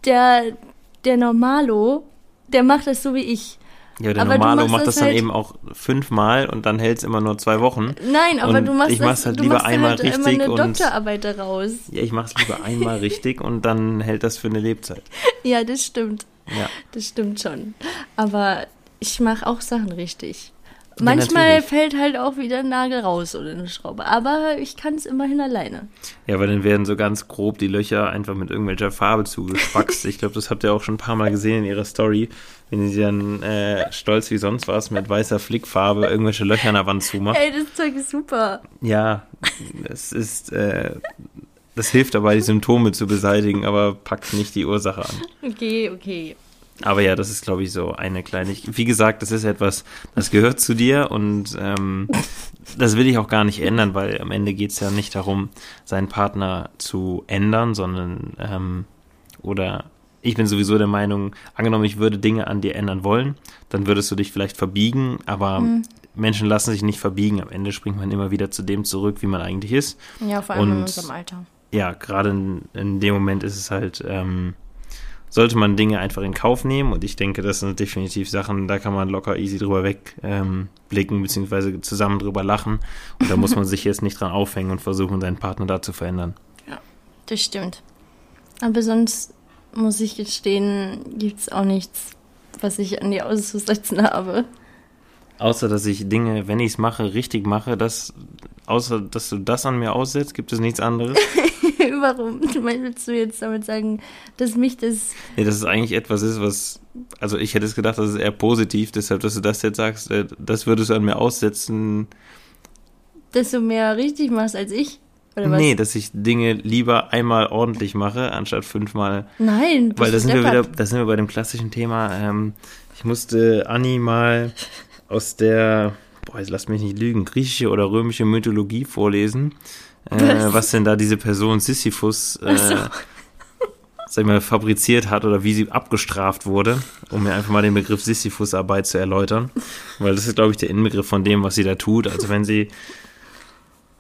der, 0.05 0.43
der 1.03 1.17
Normalo, 1.17 2.03
der 2.47 2.63
macht 2.63 2.87
das 2.87 3.03
so 3.03 3.13
wie 3.13 3.21
ich. 3.23 3.57
Ja, 3.99 4.13
der 4.13 4.21
Aber 4.23 4.37
Normalo 4.37 4.67
macht 4.67 4.85
das 4.85 4.95
dann 4.95 5.05
halt- 5.05 5.17
eben 5.17 5.31
auch 5.31 5.55
fünfmal 5.73 6.47
und 6.47 6.65
dann 6.67 6.77
hält 6.77 6.99
es 6.99 7.03
immer 7.03 7.19
nur 7.19 7.37
zwei 7.39 7.59
Wochen. 7.61 7.95
Nein, 8.11 8.39
aber 8.39 8.59
Und 8.59 8.65
du 8.65 8.73
machst 8.73 8.91
ich 8.91 8.99
mach's 8.99 9.25
halt 9.25 9.39
du 9.39 9.43
lieber 9.43 9.55
machst 9.55 9.65
einmal 9.67 9.89
halt 9.91 10.03
richtig 10.03 10.19
immer 10.19 10.27
eine 10.27 10.51
und- 10.51 10.59
Doktorarbeit 10.59 11.23
daraus. 11.23 11.71
Ja, 11.91 12.03
ich 12.03 12.11
mache 12.11 12.27
es 12.35 12.39
lieber 12.47 12.63
einmal 12.63 12.97
richtig 12.99 13.41
und 13.41 13.63
dann 13.63 14.01
hält 14.01 14.23
das 14.23 14.37
für 14.37 14.47
eine 14.49 14.59
Lebzeit. 14.59 15.03
Ja, 15.43 15.63
das 15.63 15.83
stimmt. 15.85 16.25
Ja. 16.47 16.69
Das 16.91 17.05
stimmt 17.07 17.39
schon. 17.39 17.73
Aber 18.15 18.67
ich 18.99 19.19
mache 19.19 19.47
auch 19.47 19.61
Sachen 19.61 19.91
richtig. 19.91 20.51
Ja, 20.99 21.03
Manchmal 21.05 21.45
natürlich. 21.61 21.65
fällt 21.69 21.97
halt 21.99 22.17
auch 22.17 22.37
wieder 22.37 22.59
ein 22.59 22.69
Nagel 22.69 22.99
raus 23.01 23.35
oder 23.35 23.51
eine 23.51 23.67
Schraube. 23.67 24.05
Aber 24.05 24.57
ich 24.59 24.75
kann 24.77 24.95
es 24.95 25.05
immerhin 25.05 25.39
alleine. 25.39 25.87
Ja, 26.25 26.39
weil 26.39 26.47
dann 26.47 26.63
werden 26.63 26.85
so 26.85 26.95
ganz 26.95 27.27
grob 27.27 27.59
die 27.59 27.67
Löcher 27.67 28.09
einfach 28.09 28.33
mit 28.33 28.49
irgendwelcher 28.49 28.91
Farbe 28.91 29.23
zugespackst. 29.23 30.05
ich 30.05 30.17
glaube, 30.17 30.33
das 30.33 30.49
habt 30.49 30.63
ihr 30.63 30.73
auch 30.73 30.81
schon 30.83 30.95
ein 30.95 30.99
paar 30.99 31.15
Mal 31.15 31.29
gesehen 31.31 31.59
in 31.59 31.65
ihrer 31.65 31.85
Story, 31.85 32.29
wenn 32.69 32.89
sie 32.89 33.01
dann 33.01 33.41
äh, 33.43 33.91
stolz 33.91 34.29
wie 34.31 34.37
sonst 34.37 34.67
was 34.67 34.91
mit 34.91 35.07
weißer 35.07 35.39
Flickfarbe 35.39 36.05
irgendwelche 36.07 36.43
Löcher 36.43 36.69
an 36.69 36.75
der 36.75 36.85
Wand 36.85 37.03
zumacht. 37.03 37.37
Ey, 37.39 37.51
das 37.51 37.73
Zeug 37.73 37.95
ist 37.95 38.09
super. 38.09 38.61
Ja, 38.81 39.25
das 39.87 40.11
ist, 40.11 40.51
äh, 40.51 40.95
das 41.75 41.89
hilft 41.89 42.15
dabei, 42.15 42.35
die 42.35 42.41
Symptome 42.41 42.91
zu 42.91 43.07
beseitigen, 43.07 43.65
aber 43.65 43.93
packt 43.93 44.33
nicht 44.33 44.55
die 44.55 44.65
Ursache 44.65 45.05
an. 45.05 45.15
Okay, 45.41 45.89
okay. 45.89 46.35
Aber 46.83 47.01
ja, 47.01 47.15
das 47.15 47.29
ist, 47.29 47.43
glaube 47.43 47.63
ich, 47.63 47.71
so 47.71 47.93
eine 47.93 48.21
Kleinigkeit. 48.21 48.77
Wie 48.77 48.85
gesagt, 48.85 49.21
das 49.21 49.31
ist 49.31 49.45
etwas, 49.45 49.83
das 50.13 50.29
gehört 50.29 50.59
zu 50.59 50.75
dir 50.75 51.09
und 51.09 51.57
ähm, 51.59 52.07
das 52.77 52.97
will 52.97 53.07
ich 53.07 53.17
auch 53.17 53.27
gar 53.27 53.43
nicht 53.43 53.61
ändern, 53.61 53.93
weil 53.95 54.21
am 54.21 54.31
Ende 54.31 54.53
geht 54.53 54.71
es 54.71 54.79
ja 54.79 54.91
nicht 54.91 55.15
darum, 55.15 55.49
seinen 55.85 56.07
Partner 56.07 56.69
zu 56.77 57.23
ändern, 57.27 57.73
sondern 57.73 58.33
ähm, 58.39 58.85
oder 59.41 59.85
ich 60.21 60.35
bin 60.35 60.47
sowieso 60.47 60.77
der 60.77 60.87
Meinung, 60.87 61.35
angenommen, 61.55 61.85
ich 61.85 61.97
würde 61.97 62.17
Dinge 62.17 62.47
an 62.47 62.61
dir 62.61 62.75
ändern 62.75 63.03
wollen, 63.03 63.35
dann 63.69 63.87
würdest 63.87 64.09
du 64.11 64.15
dich 64.15 64.31
vielleicht 64.31 64.57
verbiegen, 64.57 65.19
aber 65.25 65.63
Menschen 66.15 66.47
lassen 66.47 66.71
sich 66.71 66.81
nicht 66.81 66.99
verbiegen. 66.99 67.41
Am 67.41 67.49
Ende 67.49 67.71
springt 67.71 67.97
man 67.97 68.11
immer 68.11 68.31
wieder 68.31 68.49
zu 68.51 68.63
dem 68.63 68.83
zurück, 68.85 69.21
wie 69.21 69.27
man 69.27 69.41
eigentlich 69.41 69.71
ist. 69.73 69.99
Ja, 70.27 70.41
vor 70.41 70.55
allem 70.55 70.63
in 70.65 70.71
Und- 70.77 70.81
unserem 70.83 71.11
Alter. 71.11 71.45
Ja, 71.71 71.91
gerade 71.91 72.29
in, 72.29 72.61
in 72.73 72.99
dem 73.01 73.13
Moment 73.13 73.43
ist 73.43 73.57
es 73.57 73.71
halt, 73.71 74.01
ähm, 74.07 74.53
sollte 75.29 75.57
man 75.57 75.75
Dinge 75.75 75.99
einfach 75.99 76.21
in 76.21 76.33
Kauf 76.33 76.63
nehmen 76.63 76.93
und 76.93 77.03
ich 77.03 77.17
denke, 77.17 77.41
das 77.41 77.59
sind 77.59 77.77
definitiv 77.79 78.29
Sachen, 78.29 78.69
da 78.69 78.79
kann 78.79 78.93
man 78.93 79.09
locker 79.09 79.37
easy 79.37 79.57
drüber 79.57 79.83
wegblicken, 79.83 80.69
ähm, 81.17 81.21
beziehungsweise 81.21 81.81
zusammen 81.81 82.19
drüber 82.19 82.43
lachen 82.45 82.79
und 83.19 83.29
da 83.29 83.35
muss 83.35 83.55
man 83.55 83.65
sich 83.65 83.83
jetzt 83.83 84.01
nicht 84.01 84.19
dran 84.19 84.31
aufhängen 84.31 84.71
und 84.71 84.79
versuchen, 84.81 85.19
seinen 85.19 85.35
Partner 85.35 85.65
da 85.65 85.81
zu 85.81 85.91
verändern. 85.91 86.33
Das 87.25 87.41
stimmt. 87.41 87.83
Aber 88.61 88.81
sonst 88.81 89.33
muss 89.77 90.01
ich 90.01 90.17
gestehen, 90.17 90.99
gibt 91.17 91.39
es 91.39 91.49
auch 91.49 91.63
nichts, 91.63 92.11
was 92.59 92.79
ich 92.79 93.01
an 93.01 93.11
dir 93.11 93.27
auszusetzen 93.27 94.01
habe. 94.01 94.45
Außer, 95.39 95.69
dass 95.69 95.85
ich 95.85 96.09
Dinge, 96.09 96.47
wenn 96.47 96.59
ich 96.59 96.73
es 96.73 96.77
mache, 96.77 97.13
richtig 97.13 97.45
mache, 97.45 97.77
das, 97.77 98.13
außer, 98.65 98.99
dass 99.01 99.29
du 99.29 99.37
das 99.37 99.65
an 99.65 99.77
mir 99.77 99.93
aussetzt, 99.93 100.33
gibt 100.33 100.51
es 100.51 100.59
nichts 100.59 100.79
anderes. 100.79 101.17
Warum? 102.01 102.41
Willst 102.41 103.07
du 103.07 103.15
jetzt 103.15 103.41
damit 103.41 103.63
sagen, 103.63 104.01
dass 104.37 104.55
mich 104.55 104.77
das. 104.77 105.11
Nee, 105.35 105.43
dass 105.43 105.55
es 105.55 105.63
eigentlich 105.63 105.93
etwas 105.93 106.23
ist, 106.23 106.41
was, 106.41 106.79
also 107.19 107.37
ich 107.37 107.53
hätte 107.53 107.65
es 107.65 107.75
gedacht, 107.75 107.99
das 107.99 108.09
ist 108.11 108.15
eher 108.17 108.31
positiv, 108.31 108.91
deshalb, 108.91 109.21
dass 109.21 109.35
du 109.35 109.41
das 109.41 109.61
jetzt 109.61 109.77
sagst, 109.77 110.09
äh, 110.09 110.25
das 110.39 110.65
würdest 110.65 110.89
du 110.89 110.95
an 110.95 111.05
mir 111.05 111.17
aussetzen, 111.17 112.07
dass 113.31 113.51
du 113.51 113.59
mehr 113.59 113.95
richtig 113.95 114.31
machst 114.31 114.55
als 114.55 114.71
ich? 114.71 114.99
Oder 115.37 115.51
was? 115.51 115.59
Nee, 115.59 115.75
dass 115.75 115.95
ich 115.95 116.09
Dinge 116.13 116.53
lieber 116.53 117.13
einmal 117.13 117.47
ordentlich 117.47 117.93
mache, 117.93 118.31
anstatt 118.31 118.65
fünfmal. 118.65 119.27
Nein, 119.37 119.93
Weil 119.95 120.11
da 120.11 120.19
sind 120.19 120.33
wir 120.33 120.39
wieder, 120.39 120.63
da 120.63 120.85
sind 120.85 120.97
wir 120.97 121.05
bei 121.05 121.15
dem 121.15 121.27
klassischen 121.27 121.69
Thema. 121.69 122.11
Ähm, 122.17 122.53
ich 122.95 123.05
musste 123.05 123.65
Anni 123.69 123.99
mal 123.99 124.51
aus 125.07 125.35
der, 125.35 125.93
boah, 126.25 126.39
jetzt 126.39 126.49
lasst 126.49 126.69
mich 126.69 126.81
nicht 126.81 126.97
lügen, 126.97 127.23
griechische 127.25 127.69
oder 127.69 127.89
römische 127.89 128.25
Mythologie 128.25 128.83
vorlesen. 128.83 129.53
Äh, 130.09 130.15
Was? 130.19 130.53
was? 130.53 130.71
denn 130.71 130.85
da 130.85 130.95
diese 130.95 131.17
Person 131.17 131.59
Sisyphus 131.59 132.37
äh, 132.37 132.57
so. 132.57 132.75
sag 134.09 134.21
ich 134.21 134.25
mal, 134.25 134.41
fabriziert 134.41 135.09
hat 135.09 135.25
oder 135.25 135.43
wie 135.43 135.53
sie 135.53 135.69
abgestraft 135.69 136.45
wurde, 136.45 136.81
um 137.11 137.23
mir 137.23 137.33
einfach 137.33 137.51
mal 137.51 137.61
den 137.61 137.73
Begriff 137.73 138.01
Sisyphusarbeit 138.01 138.87
zu 138.87 138.97
erläutern. 138.97 139.51
Weil 139.99 140.15
das 140.15 140.27
ist, 140.27 140.35
glaube 140.35 140.51
ich, 140.51 140.57
der 140.57 140.69
Inbegriff 140.69 141.07
von 141.07 141.23
dem, 141.23 141.43
was 141.43 141.55
sie 141.55 141.63
da 141.63 141.75
tut. 141.75 142.07
Also 142.07 142.29
wenn 142.29 142.45
sie 142.45 142.69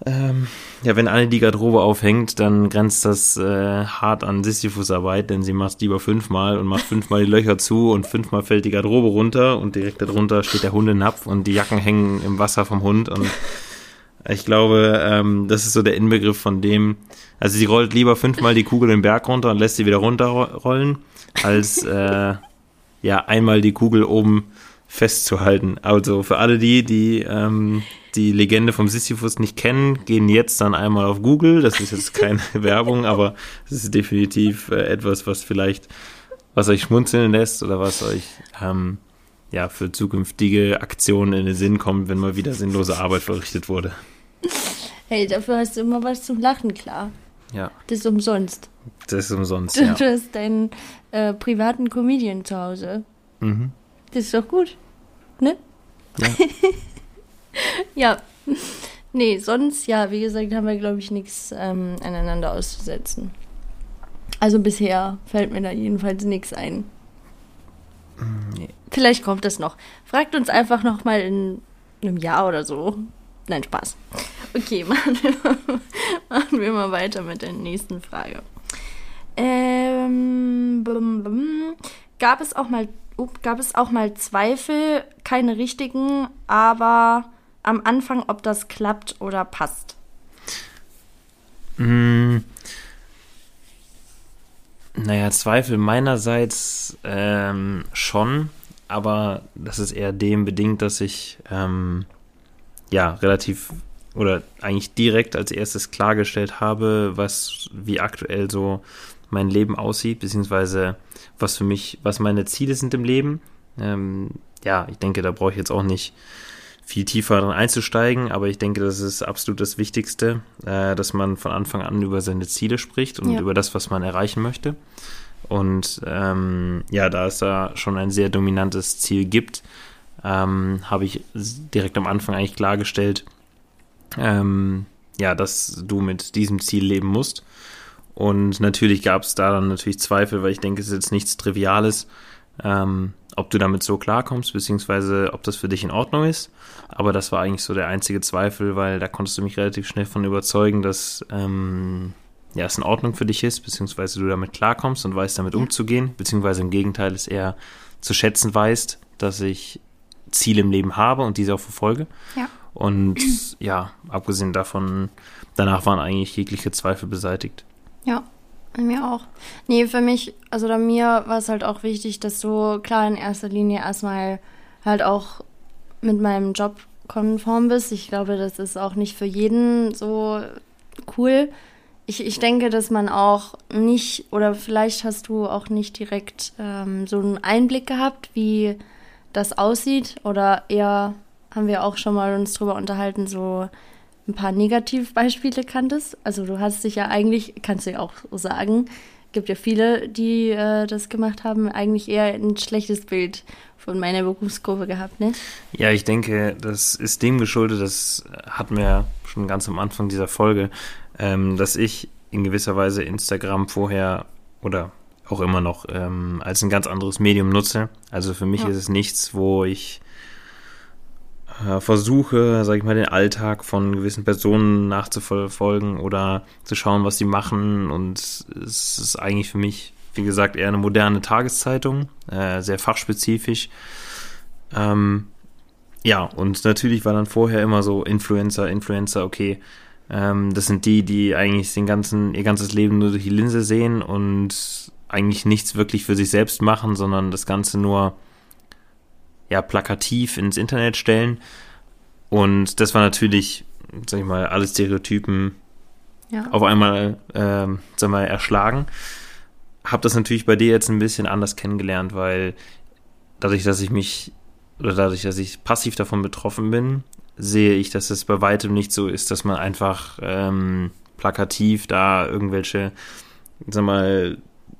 ähm, 0.05 0.47
ja, 0.83 0.95
wenn 0.95 1.07
Anne 1.07 1.27
die 1.27 1.39
Garderobe 1.39 1.81
aufhängt, 1.81 2.39
dann 2.39 2.69
grenzt 2.69 3.03
das 3.03 3.35
äh, 3.35 3.85
hart 3.85 4.23
an 4.23 4.43
Sisyphusarbeit, 4.43 5.31
denn 5.31 5.41
sie 5.41 5.53
macht 5.53 5.81
lieber 5.81 5.99
fünfmal 5.99 6.59
und 6.59 6.67
macht 6.67 6.83
fünfmal 6.83 7.25
die 7.25 7.31
Löcher 7.31 7.57
zu 7.57 7.91
und 7.91 8.05
fünfmal 8.05 8.43
fällt 8.43 8.65
die 8.65 8.69
Garderobe 8.69 9.07
runter 9.07 9.57
und 9.57 9.75
direkt 9.75 10.01
darunter 10.01 10.43
steht 10.43 10.61
der 10.61 10.71
Hundenapf 10.71 11.25
und 11.25 11.45
die 11.45 11.53
Jacken 11.53 11.79
hängen 11.79 12.21
im 12.23 12.37
Wasser 12.37 12.63
vom 12.63 12.83
Hund 12.83 13.09
und 13.09 13.25
ich 14.29 14.45
glaube, 14.45 15.01
ähm, 15.03 15.47
das 15.47 15.65
ist 15.65 15.73
so 15.73 15.81
der 15.81 15.95
Inbegriff 15.95 16.37
von 16.37 16.61
dem, 16.61 16.97
also 17.39 17.57
sie 17.57 17.65
rollt 17.65 17.93
lieber 17.95 18.15
fünfmal 18.15 18.53
die 18.53 18.63
Kugel 18.63 18.89
den 18.89 19.01
Berg 19.01 19.27
runter 19.27 19.49
und 19.49 19.57
lässt 19.57 19.77
sie 19.77 19.87
wieder 19.87 19.97
runterrollen, 19.97 20.99
als 21.41 21.83
äh, 21.83 22.35
ja 23.01 23.25
einmal 23.25 23.61
die 23.61 23.73
Kugel 23.73 24.03
oben 24.03 24.43
festzuhalten. 24.87 25.77
Also 25.81 26.23
für 26.23 26.37
alle 26.37 26.57
die, 26.57 26.83
die 26.83 27.21
ähm, 27.21 27.83
die 28.15 28.31
Legende 28.31 28.73
vom 28.73 28.87
Sisyphus 28.87 29.37
nicht 29.37 29.55
kennen, 29.57 30.05
gehen 30.05 30.27
jetzt 30.29 30.59
dann 30.61 30.73
einmal 30.73 31.05
auf 31.05 31.21
Google. 31.21 31.61
Das 31.61 31.79
ist 31.79 31.91
jetzt 31.91 32.13
keine 32.13 32.39
Werbung, 32.53 33.05
aber 33.05 33.35
es 33.65 33.71
ist 33.83 33.93
definitiv 33.93 34.69
äh, 34.69 34.87
etwas, 34.87 35.27
was 35.27 35.43
vielleicht, 35.43 35.87
was 36.55 36.69
euch 36.69 36.81
schmunzeln 36.83 37.31
lässt 37.31 37.61
oder 37.61 37.79
was 37.79 38.01
euch 38.01 38.23
ähm, 38.61 38.97
ja 39.51 39.69
für 39.69 39.91
zukünftige 39.91 40.81
Aktionen 40.81 41.33
in 41.33 41.45
den 41.45 41.55
Sinn 41.55 41.77
kommt, 41.77 42.09
wenn 42.09 42.17
mal 42.17 42.35
wieder 42.35 42.53
sinnlose 42.53 42.97
Arbeit 42.97 43.21
verrichtet 43.21 43.69
wurde. 43.69 43.91
Hey, 45.09 45.27
dafür 45.27 45.57
hast 45.59 45.77
du 45.77 45.81
immer 45.81 46.01
was 46.03 46.23
zum 46.23 46.39
Lachen, 46.39 46.73
klar. 46.73 47.11
Ja, 47.53 47.71
Das 47.87 47.99
ist 47.99 48.05
umsonst. 48.05 48.69
das 49.07 49.25
ist 49.25 49.31
umsonst. 49.31 49.77
Du, 49.77 49.81
Ja. 49.83 49.93
du 49.93 50.11
hast 50.11 50.33
deinen 50.35 50.69
äh, 51.11 51.33
privaten 51.33 51.89
Comedian 51.89 52.43
zu 52.43 52.57
Hause. 52.57 53.03
Mhm. 53.39 53.71
Das 54.11 54.25
ist 54.25 54.33
doch 54.33 54.47
gut. 54.47 54.77
Ne? 55.39 55.57
Ja. 56.17 56.27
Ja. 57.95 58.17
Nee, 59.13 59.39
sonst, 59.39 59.87
ja, 59.87 60.11
wie 60.11 60.21
gesagt, 60.21 60.53
haben 60.53 60.67
wir, 60.67 60.77
glaube 60.77 60.99
ich, 60.99 61.09
nichts 61.09 61.51
ähm, 61.57 61.95
aneinander 62.03 62.53
auszusetzen. 62.53 63.31
Also 64.39 64.59
bisher 64.59 65.17
fällt 65.25 65.51
mir 65.51 65.61
da 65.61 65.71
jedenfalls 65.71 66.23
nichts 66.23 66.53
ein. 66.53 66.83
Nee. 68.55 68.69
Vielleicht 68.91 69.23
kommt 69.23 69.43
das 69.43 69.57
noch. 69.57 69.75
Fragt 70.05 70.35
uns 70.35 70.49
einfach 70.49 70.83
noch 70.83 71.03
mal 71.03 71.21
in 71.21 71.61
einem 72.03 72.17
Jahr 72.17 72.47
oder 72.47 72.63
so. 72.63 72.97
Nein, 73.47 73.63
Spaß. 73.63 73.95
Okay, 74.53 74.83
machen 74.87 75.17
wir 75.21 75.31
mal, 75.43 75.57
machen 76.29 76.61
wir 76.61 76.71
mal 76.71 76.91
weiter 76.91 77.21
mit 77.21 77.41
der 77.41 77.53
nächsten 77.53 78.01
Frage. 78.01 78.43
Ähm, 79.35 80.83
blum, 80.83 81.23
blum. 81.23 81.75
gab 82.19 82.41
es 82.41 82.55
auch 82.55 82.69
mal, 82.69 82.87
gab 83.41 83.59
es 83.59 83.75
auch 83.75 83.91
mal 83.91 84.13
Zweifel, 84.13 85.03
keine 85.23 85.57
richtigen, 85.57 86.27
aber 86.45 87.25
am 87.63 87.81
Anfang, 87.83 88.23
ob 88.27 88.43
das 88.43 88.67
klappt 88.67 89.15
oder 89.19 89.43
passt? 89.43 89.95
Mm. 91.77 92.37
Naja, 94.95 95.29
Zweifel 95.29 95.77
meinerseits 95.77 96.97
ähm, 97.03 97.83
schon, 97.93 98.49
aber 98.87 99.43
das 99.53 99.77
ist 99.77 99.91
eher 99.91 100.11
dem 100.11 100.45
bedingt, 100.45 100.81
dass 100.81 101.01
ich 101.01 101.37
ähm, 101.51 102.05
ja 102.89 103.11
relativ 103.15 103.71
oder 104.15 104.41
eigentlich 104.61 104.95
direkt 104.95 105.35
als 105.35 105.51
erstes 105.51 105.91
klargestellt 105.91 106.59
habe, 106.59 107.11
was 107.15 107.69
wie 107.71 107.99
aktuell 107.99 108.49
so 108.49 108.83
mein 109.29 109.49
Leben 109.49 109.77
aussieht, 109.77 110.19
beziehungsweise 110.19 110.95
was 111.39 111.57
für 111.57 111.63
mich, 111.63 111.99
was 112.03 112.19
meine 112.19 112.45
Ziele 112.45 112.75
sind 112.75 112.93
im 112.93 113.03
Leben. 113.03 113.41
Ähm, 113.79 114.31
ja, 114.63 114.87
ich 114.89 114.97
denke, 114.97 115.21
da 115.21 115.31
brauche 115.31 115.51
ich 115.51 115.57
jetzt 115.57 115.71
auch 115.71 115.83
nicht 115.83 116.13
viel 116.85 117.03
tiefer 117.03 117.41
dran 117.41 117.51
einzusteigen, 117.51 118.31
aber 118.31 118.47
ich 118.47 118.57
denke, 118.57 118.79
das 118.79 119.01
ist 119.01 119.21
absolut 119.21 119.59
das 119.59 119.77
Wichtigste, 119.77 120.41
äh, 120.65 120.95
dass 120.95 121.13
man 121.13 121.35
von 121.35 121.51
Anfang 121.51 121.81
an 121.81 122.01
über 122.01 122.21
seine 122.21 122.47
Ziele 122.47 122.77
spricht 122.77 123.19
und 123.19 123.31
ja. 123.31 123.41
über 123.41 123.53
das, 123.53 123.75
was 123.75 123.89
man 123.89 124.03
erreichen 124.03 124.41
möchte. 124.41 124.75
Und 125.49 126.01
ähm, 126.05 126.83
ja, 126.89 127.09
da 127.09 127.27
es 127.27 127.39
da 127.39 127.71
schon 127.75 127.97
ein 127.97 128.09
sehr 128.09 128.29
dominantes 128.29 128.99
Ziel 128.99 129.25
gibt, 129.25 129.63
ähm, 130.23 130.79
habe 130.83 131.05
ich 131.05 131.21
direkt 131.33 131.97
am 131.97 132.07
Anfang 132.07 132.35
eigentlich 132.35 132.55
klargestellt, 132.55 133.25
ähm, 134.17 134.85
ja, 135.19 135.35
dass 135.35 135.83
du 135.85 136.01
mit 136.01 136.35
diesem 136.35 136.59
Ziel 136.59 136.85
leben 136.85 137.07
musst. 137.07 137.43
Und 138.17 138.59
natürlich 138.59 139.03
gab 139.03 139.21
es 139.21 139.35
da 139.35 139.51
dann 139.51 139.67
natürlich 139.67 139.99
Zweifel, 139.99 140.41
weil 140.41 140.49
ich 140.49 140.59
denke, 140.59 140.81
es 140.81 140.87
ist 140.87 140.93
jetzt 140.93 141.11
nichts 141.11 141.37
Triviales, 141.37 142.07
ähm, 142.63 143.13
ob 143.35 143.51
du 143.51 143.59
damit 143.59 143.83
so 143.83 143.99
klarkommst, 143.99 144.53
beziehungsweise 144.53 145.29
ob 145.33 145.43
das 145.43 145.55
für 145.55 145.69
dich 145.69 145.83
in 145.83 145.91
Ordnung 145.91 146.23
ist. 146.23 146.49
Aber 146.87 147.13
das 147.13 147.31
war 147.31 147.41
eigentlich 147.41 147.61
so 147.61 147.75
der 147.75 147.85
einzige 147.87 148.19
Zweifel, 148.19 148.75
weil 148.75 148.97
da 148.97 149.07
konntest 149.07 149.37
du 149.37 149.43
mich 149.43 149.55
relativ 149.57 149.87
schnell 149.87 150.05
von 150.05 150.25
überzeugen, 150.25 150.81
dass 150.81 151.23
ähm, 151.29 152.13
ja, 152.55 152.65
es 152.65 152.79
in 152.79 152.83
Ordnung 152.83 153.13
für 153.13 153.27
dich 153.27 153.43
ist, 153.43 153.59
beziehungsweise 153.59 154.19
du 154.19 154.27
damit 154.27 154.51
klarkommst 154.51 155.05
und 155.05 155.15
weißt, 155.15 155.37
damit 155.37 155.53
umzugehen, 155.53 156.15
beziehungsweise 156.17 156.61
im 156.61 156.71
Gegenteil 156.71 157.13
es 157.13 157.27
eher 157.27 157.55
zu 158.01 158.15
schätzen 158.15 158.55
weißt, 158.55 158.97
dass 159.19 159.41
ich 159.41 159.79
Ziele 160.31 160.61
im 160.61 160.71
Leben 160.71 160.97
habe 160.97 161.21
und 161.21 161.37
diese 161.37 161.53
auch 161.53 161.59
verfolge. 161.59 162.07
Ja. 162.35 162.49
Und 162.73 163.19
ja, 163.59 163.91
abgesehen 164.09 164.53
davon, 164.53 165.09
danach 165.55 165.85
waren 165.85 165.99
eigentlich 165.99 166.35
jegliche 166.35 166.71
Zweifel 166.71 167.07
beseitigt. 167.07 167.63
Ja, 168.07 168.23
mir 168.77 169.05
auch. 169.05 169.21
Nee, 169.67 169.85
für 169.85 169.99
mich, 169.99 170.33
also 170.49 170.69
da 170.69 170.77
mir 170.77 171.25
war 171.27 171.39
es 171.39 171.49
halt 171.49 171.65
auch 171.65 171.83
wichtig, 171.83 172.21
dass 172.21 172.39
du 172.39 172.79
klar 172.79 173.05
in 173.05 173.17
erster 173.17 173.49
Linie 173.49 173.79
erstmal 173.79 174.39
halt 174.85 175.03
auch 175.03 175.41
mit 175.99 176.21
meinem 176.21 176.53
Job 176.53 176.77
konform 177.09 177.67
bist. 177.67 177.91
Ich 177.91 178.07
glaube, 178.07 178.37
das 178.37 178.59
ist 178.59 178.77
auch 178.77 178.95
nicht 178.95 179.17
für 179.17 179.25
jeden 179.25 179.93
so 179.93 180.41
cool. 181.17 181.49
Ich, 182.05 182.25
ich 182.25 182.39
denke, 182.39 182.69
dass 182.69 182.89
man 182.89 183.09
auch 183.09 183.55
nicht, 183.73 184.31
oder 184.31 184.55
vielleicht 184.55 185.03
hast 185.03 185.27
du 185.27 185.45
auch 185.45 185.67
nicht 185.67 185.99
direkt 185.99 186.53
ähm, 186.57 187.07
so 187.07 187.19
einen 187.19 187.43
Einblick 187.43 187.87
gehabt, 187.87 188.29
wie 188.33 188.77
das 189.33 189.57
aussieht. 189.57 190.15
Oder 190.23 190.63
eher 190.69 191.13
haben 191.53 191.67
wir 191.67 191.83
auch 191.83 191.97
schon 191.97 192.13
mal 192.13 192.33
uns 192.35 192.53
drüber 192.53 192.75
unterhalten, 192.75 193.27
so 193.27 193.67
ein 194.27 194.33
paar 194.33 194.51
Negativbeispiele 194.51 195.63
kanntest. 195.63 196.17
Also 196.23 196.45
du 196.45 196.59
hast 196.59 196.83
dich 196.83 196.95
ja 196.95 197.07
eigentlich, 197.07 197.55
kannst 197.61 197.87
du 197.87 197.91
ja 197.91 197.99
auch 197.99 198.13
sagen, 198.31 198.85
gibt 199.31 199.49
ja 199.49 199.55
viele, 199.55 200.09
die 200.09 200.49
äh, 200.49 200.87
das 200.87 201.09
gemacht 201.09 201.43
haben, 201.43 201.69
eigentlich 201.69 202.09
eher 202.09 202.33
ein 202.33 202.57
schlechtes 202.57 203.05
Bild 203.05 203.43
von 203.77 203.99
meiner 203.99 204.23
Berufsgruppe 204.23 204.87
gehabt, 204.87 205.19
ne? 205.19 205.31
Ja, 205.71 205.91
ich 205.91 206.03
denke, 206.03 206.57
das 206.59 206.95
ist 206.95 207.21
dem 207.21 207.37
geschuldet, 207.37 207.79
das 207.79 208.23
hatten 208.49 208.75
wir 208.75 208.83
ja 208.83 209.07
schon 209.25 209.47
ganz 209.47 209.69
am 209.69 209.79
Anfang 209.79 210.09
dieser 210.09 210.27
Folge, 210.27 210.69
ähm, 211.19 211.55
dass 211.55 211.75
ich 211.75 212.09
in 212.31 212.43
gewisser 212.43 212.75
Weise 212.75 213.03
Instagram 213.03 213.69
vorher 213.69 214.25
oder 214.61 214.91
auch 215.29 215.41
immer 215.41 215.61
noch 215.61 215.85
ähm, 215.89 216.41
als 216.43 216.61
ein 216.63 216.69
ganz 216.69 216.87
anderes 216.87 217.19
Medium 217.19 217.49
nutze. 217.49 217.89
Also 218.11 218.33
für 218.33 218.45
mich 218.45 218.63
ja. 218.63 218.69
ist 218.69 218.77
es 218.77 218.89
nichts, 218.89 219.33
wo 219.33 219.65
ich 219.65 220.01
versuche, 221.79 222.63
sag 222.65 222.77
ich 222.77 222.83
mal, 222.83 222.95
den 222.95 223.07
Alltag 223.07 223.65
von 223.65 223.95
gewissen 223.95 224.23
Personen 224.23 224.87
nachzuverfolgen 224.87 225.99
oder 225.99 226.43
zu 226.63 226.75
schauen, 226.75 227.03
was 227.03 227.17
sie 227.17 227.25
machen. 227.25 227.89
Und 227.89 228.19
es 228.19 228.45
ist 228.99 229.15
eigentlich 229.17 229.49
für 229.49 229.57
mich, 229.57 229.93
wie 230.13 230.23
gesagt, 230.23 230.55
eher 230.55 230.67
eine 230.67 230.77
moderne 230.77 231.21
Tageszeitung, 231.21 232.09
äh, 232.29 232.61
sehr 232.61 232.79
fachspezifisch. 232.79 233.69
Ähm, 234.75 235.27
ja, 236.03 236.23
und 236.23 236.63
natürlich 236.63 237.05
war 237.05 237.13
dann 237.13 237.25
vorher 237.25 237.61
immer 237.61 237.81
so 237.83 238.03
Influencer, 238.03 238.69
Influencer, 238.69 239.25
okay, 239.25 239.59
ähm, 240.09 240.53
das 240.53 240.67
sind 240.67 240.85
die, 240.85 241.03
die 241.03 241.35
eigentlich 241.35 241.73
den 241.73 241.85
ganzen, 241.85 242.33
ihr 242.33 242.43
ganzes 242.43 242.73
Leben 242.73 242.97
nur 242.97 243.09
durch 243.11 243.23
die 243.23 243.29
Linse 243.29 243.63
sehen 243.63 244.01
und 244.01 244.91
eigentlich 245.09 245.45
nichts 245.45 245.75
wirklich 245.75 246.05
für 246.05 246.15
sich 246.15 246.29
selbst 246.29 246.61
machen, 246.61 246.95
sondern 246.95 247.31
das 247.31 247.45
Ganze 247.45 247.79
nur 247.79 248.15
ja 249.49 249.61
plakativ 249.61 250.37
ins 250.37 250.57
Internet 250.57 250.97
stellen. 250.97 251.39
Und 252.29 252.79
das 252.79 252.93
war 252.93 253.01
natürlich, 253.01 253.65
sag 254.07 254.19
ich 254.19 254.25
mal, 254.25 254.47
alle 254.47 254.67
Stereotypen 254.67 255.55
ja. 256.29 256.47
auf 256.51 256.63
einmal, 256.63 257.17
ähm, 257.33 257.79
sag 257.95 258.09
mal, 258.09 258.25
erschlagen. 258.25 258.87
Hab 259.83 260.01
das 260.01 260.15
natürlich 260.15 260.45
bei 260.45 260.55
dir 260.55 260.67
jetzt 260.67 260.89
ein 260.89 260.99
bisschen 260.99 261.27
anders 261.27 261.55
kennengelernt, 261.55 262.13
weil 262.13 262.53
dadurch, 263.39 263.63
dass 263.63 263.79
ich 263.79 263.89
mich 263.89 264.33
oder 264.79 264.93
dadurch, 264.93 265.23
dass 265.23 265.37
ich 265.37 265.63
passiv 265.63 265.95
davon 265.95 266.21
betroffen 266.21 266.69
bin, 266.69 267.03
sehe 267.37 267.73
ich, 267.73 267.89
dass 267.89 268.09
es 268.09 268.25
bei 268.25 268.41
weitem 268.41 268.73
nicht 268.73 268.91
so 268.91 269.07
ist, 269.07 269.31
dass 269.31 269.43
man 269.43 269.55
einfach 269.55 270.19
ähm, 270.21 270.91
plakativ 271.17 271.87
da 271.87 272.27
irgendwelche, 272.27 272.91
sag 273.67 273.83
mal, 273.83 274.37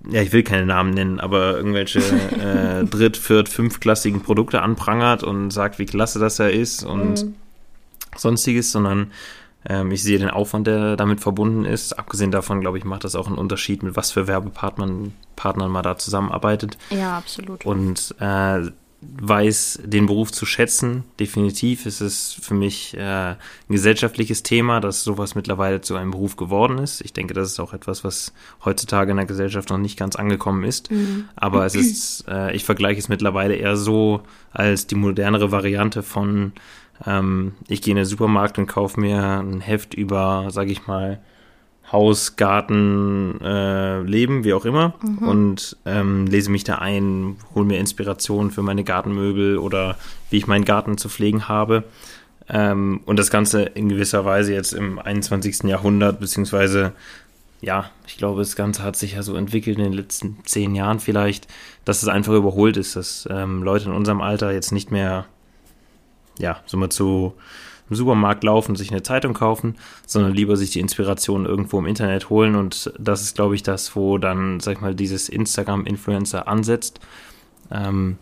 ja, 0.10 0.22
ich 0.22 0.32
will 0.32 0.44
keine 0.44 0.66
Namen 0.66 0.92
nennen, 0.92 1.20
aber 1.20 1.58
irgendwelche 1.58 2.00
äh, 2.02 2.86
dritt-, 2.86 3.18
viert-, 3.18 3.50
fünfklassigen 3.50 4.22
Produkte 4.22 4.62
anprangert 4.62 5.24
und 5.24 5.52
sagt, 5.52 5.80
wie 5.80 5.86
klasse 5.86 6.20
das 6.20 6.38
ja 6.38 6.48
ist 6.48 6.84
und 6.84 7.26
mhm. 7.26 7.36
sonstiges, 8.16 8.72
sondern 8.72 9.12
ähm, 9.68 9.92
ich 9.92 10.04
sehe 10.04 10.20
den 10.20 10.30
Aufwand, 10.30 10.68
der 10.68 10.96
damit 10.96 11.20
verbunden 11.20 11.66
ist. 11.66 11.94
Abgesehen 11.94 12.32
davon, 12.32 12.62
glaube 12.62 12.78
ich, 12.78 12.86
macht 12.86 13.04
das 13.04 13.16
auch 13.16 13.28
einen 13.28 13.38
Unterschied, 13.38 13.84
mit 13.84 13.96
was 13.96 14.12
für 14.12 14.28
Werbepartnern 14.28 15.14
Partnern 15.36 15.72
man 15.72 15.84
da 15.84 15.98
zusammenarbeitet. 15.98 16.78
Ja, 16.90 17.18
absolut. 17.18 17.66
Und 17.66 18.16
äh, 18.20 18.72
weiß 19.02 19.82
den 19.84 20.08
Beruf 20.08 20.32
zu 20.32 20.46
schätzen. 20.46 21.04
Definitiv 21.20 21.86
ist 21.86 22.02
es 22.02 22.34
für 22.42 22.56
mich 22.56 22.96
äh, 22.96 23.02
ein 23.02 23.38
gesellschaftliches 23.70 24.42
Thema, 24.42 24.80
dass 24.80 25.04
sowas 25.04 25.36
mittlerweile 25.36 25.82
zu 25.82 25.96
einem 25.96 26.12
Beruf 26.12 26.36
geworden 26.36 26.80
ist. 26.80 27.02
Ich 27.02 27.14
denke, 27.14 27.36
das 27.36 27.50
ist 27.50 27.60
auch 27.60 27.74
etwas, 27.74 28.04
was 28.04 28.34
heutzutage 28.66 29.12
in 29.12 29.18
der 29.18 29.28
Gesellschaft 29.28 29.70
noch 29.70 29.78
nicht 29.78 30.00
ganz 30.00 30.16
angekommen 30.16 30.64
ist. 30.64 30.90
Mhm. 30.90 31.26
Aber 31.36 31.66
es 31.66 31.76
ist, 31.76 32.26
äh, 32.28 32.56
ich 32.56 32.64
vergleiche 32.66 33.00
es 33.00 33.08
mittlerweile 33.08 33.56
eher 33.56 33.78
so 33.78 34.22
als 34.52 34.88
die 34.88 34.96
modernere 34.96 35.52
Variante 35.52 36.02
von 36.02 36.54
ähm, 37.06 37.54
ich 37.68 37.82
gehe 37.82 37.92
in 37.92 37.98
den 37.98 38.06
Supermarkt 38.06 38.58
und 38.58 38.66
kaufe 38.66 39.00
mir 39.00 39.22
ein 39.22 39.62
Heft 39.62 39.94
über, 39.94 40.48
sage 40.50 40.72
ich 40.72 40.88
mal, 40.88 41.20
Haus, 41.92 42.36
Garten, 42.36 43.40
äh, 43.42 44.02
Leben, 44.02 44.44
wie 44.44 44.54
auch 44.54 44.66
immer. 44.66 44.94
Mhm. 45.02 45.28
Und 45.28 45.78
ähm, 45.86 46.28
lese 46.28 46.52
mich 46.52 46.64
da 46.64 46.76
ein, 46.76 47.38
hole 47.56 47.66
mir 47.66 47.80
Inspiration 47.80 48.52
für 48.52 48.62
meine 48.62 48.84
Gartenmöbel 48.84 49.58
oder 49.58 49.98
wie 50.30 50.38
ich 50.38 50.48
meinen 50.48 50.66
Garten 50.66 50.98
zu 50.98 51.08
pflegen 51.08 51.48
habe. 51.48 51.86
Ähm, 52.50 53.02
und 53.06 53.18
das 53.18 53.30
Ganze 53.30 53.64
in 53.64 53.90
gewisser 53.90 54.26
Weise 54.26 54.54
jetzt 54.54 54.74
im 54.74 55.00
21. 55.00 55.64
Jahrhundert, 55.64 56.20
beziehungsweise, 56.20 56.92
ja, 57.62 57.90
ich 58.06 58.18
glaube, 58.18 58.42
das 58.42 58.56
Ganze 58.56 58.84
hat 58.84 58.96
sich 58.96 59.14
ja 59.14 59.24
so 59.24 59.36
entwickelt 59.36 59.78
in 59.78 59.84
den 59.84 59.94
letzten 59.94 60.38
zehn 60.44 60.76
Jahren 60.76 61.00
vielleicht, 61.00 61.48
dass 61.86 62.04
es 62.04 62.10
einfach 62.10 62.34
überholt 62.34 62.76
ist, 62.76 62.98
dass 62.98 63.28
ähm, 63.32 63.64
Leute 63.64 63.86
in 63.86 63.94
unserem 63.94 64.22
Alter 64.22 64.52
jetzt 64.52 64.72
nicht 64.72 64.92
mehr, 64.92 65.26
ja, 66.38 66.62
so 66.66 66.78
mal 66.78 66.90
zu 66.90 67.34
im 67.90 67.96
Supermarkt 67.96 68.44
laufen, 68.44 68.76
sich 68.76 68.92
eine 68.92 69.04
Zeitung 69.04 69.34
kaufen, 69.34 69.76
sondern 70.06 70.34
lieber 70.34 70.58
sich 70.58 70.72
die 70.72 70.80
Inspiration 70.80 71.46
irgendwo 71.46 71.80
im 71.80 71.86
Internet 71.86 72.30
holen. 72.30 72.56
Und 72.56 72.92
das 73.00 73.22
ist, 73.22 73.36
glaube 73.36 73.56
ich, 73.56 73.64
das, 73.64 73.96
wo 73.96 74.18
dann, 74.18 74.60
sag 74.60 74.74
ich 74.74 74.82
mal, 74.82 74.96
dieses 74.96 75.30
Instagram-Influencer 75.30 76.48
ansetzt. 76.48 77.00
Ähm, 77.72 78.18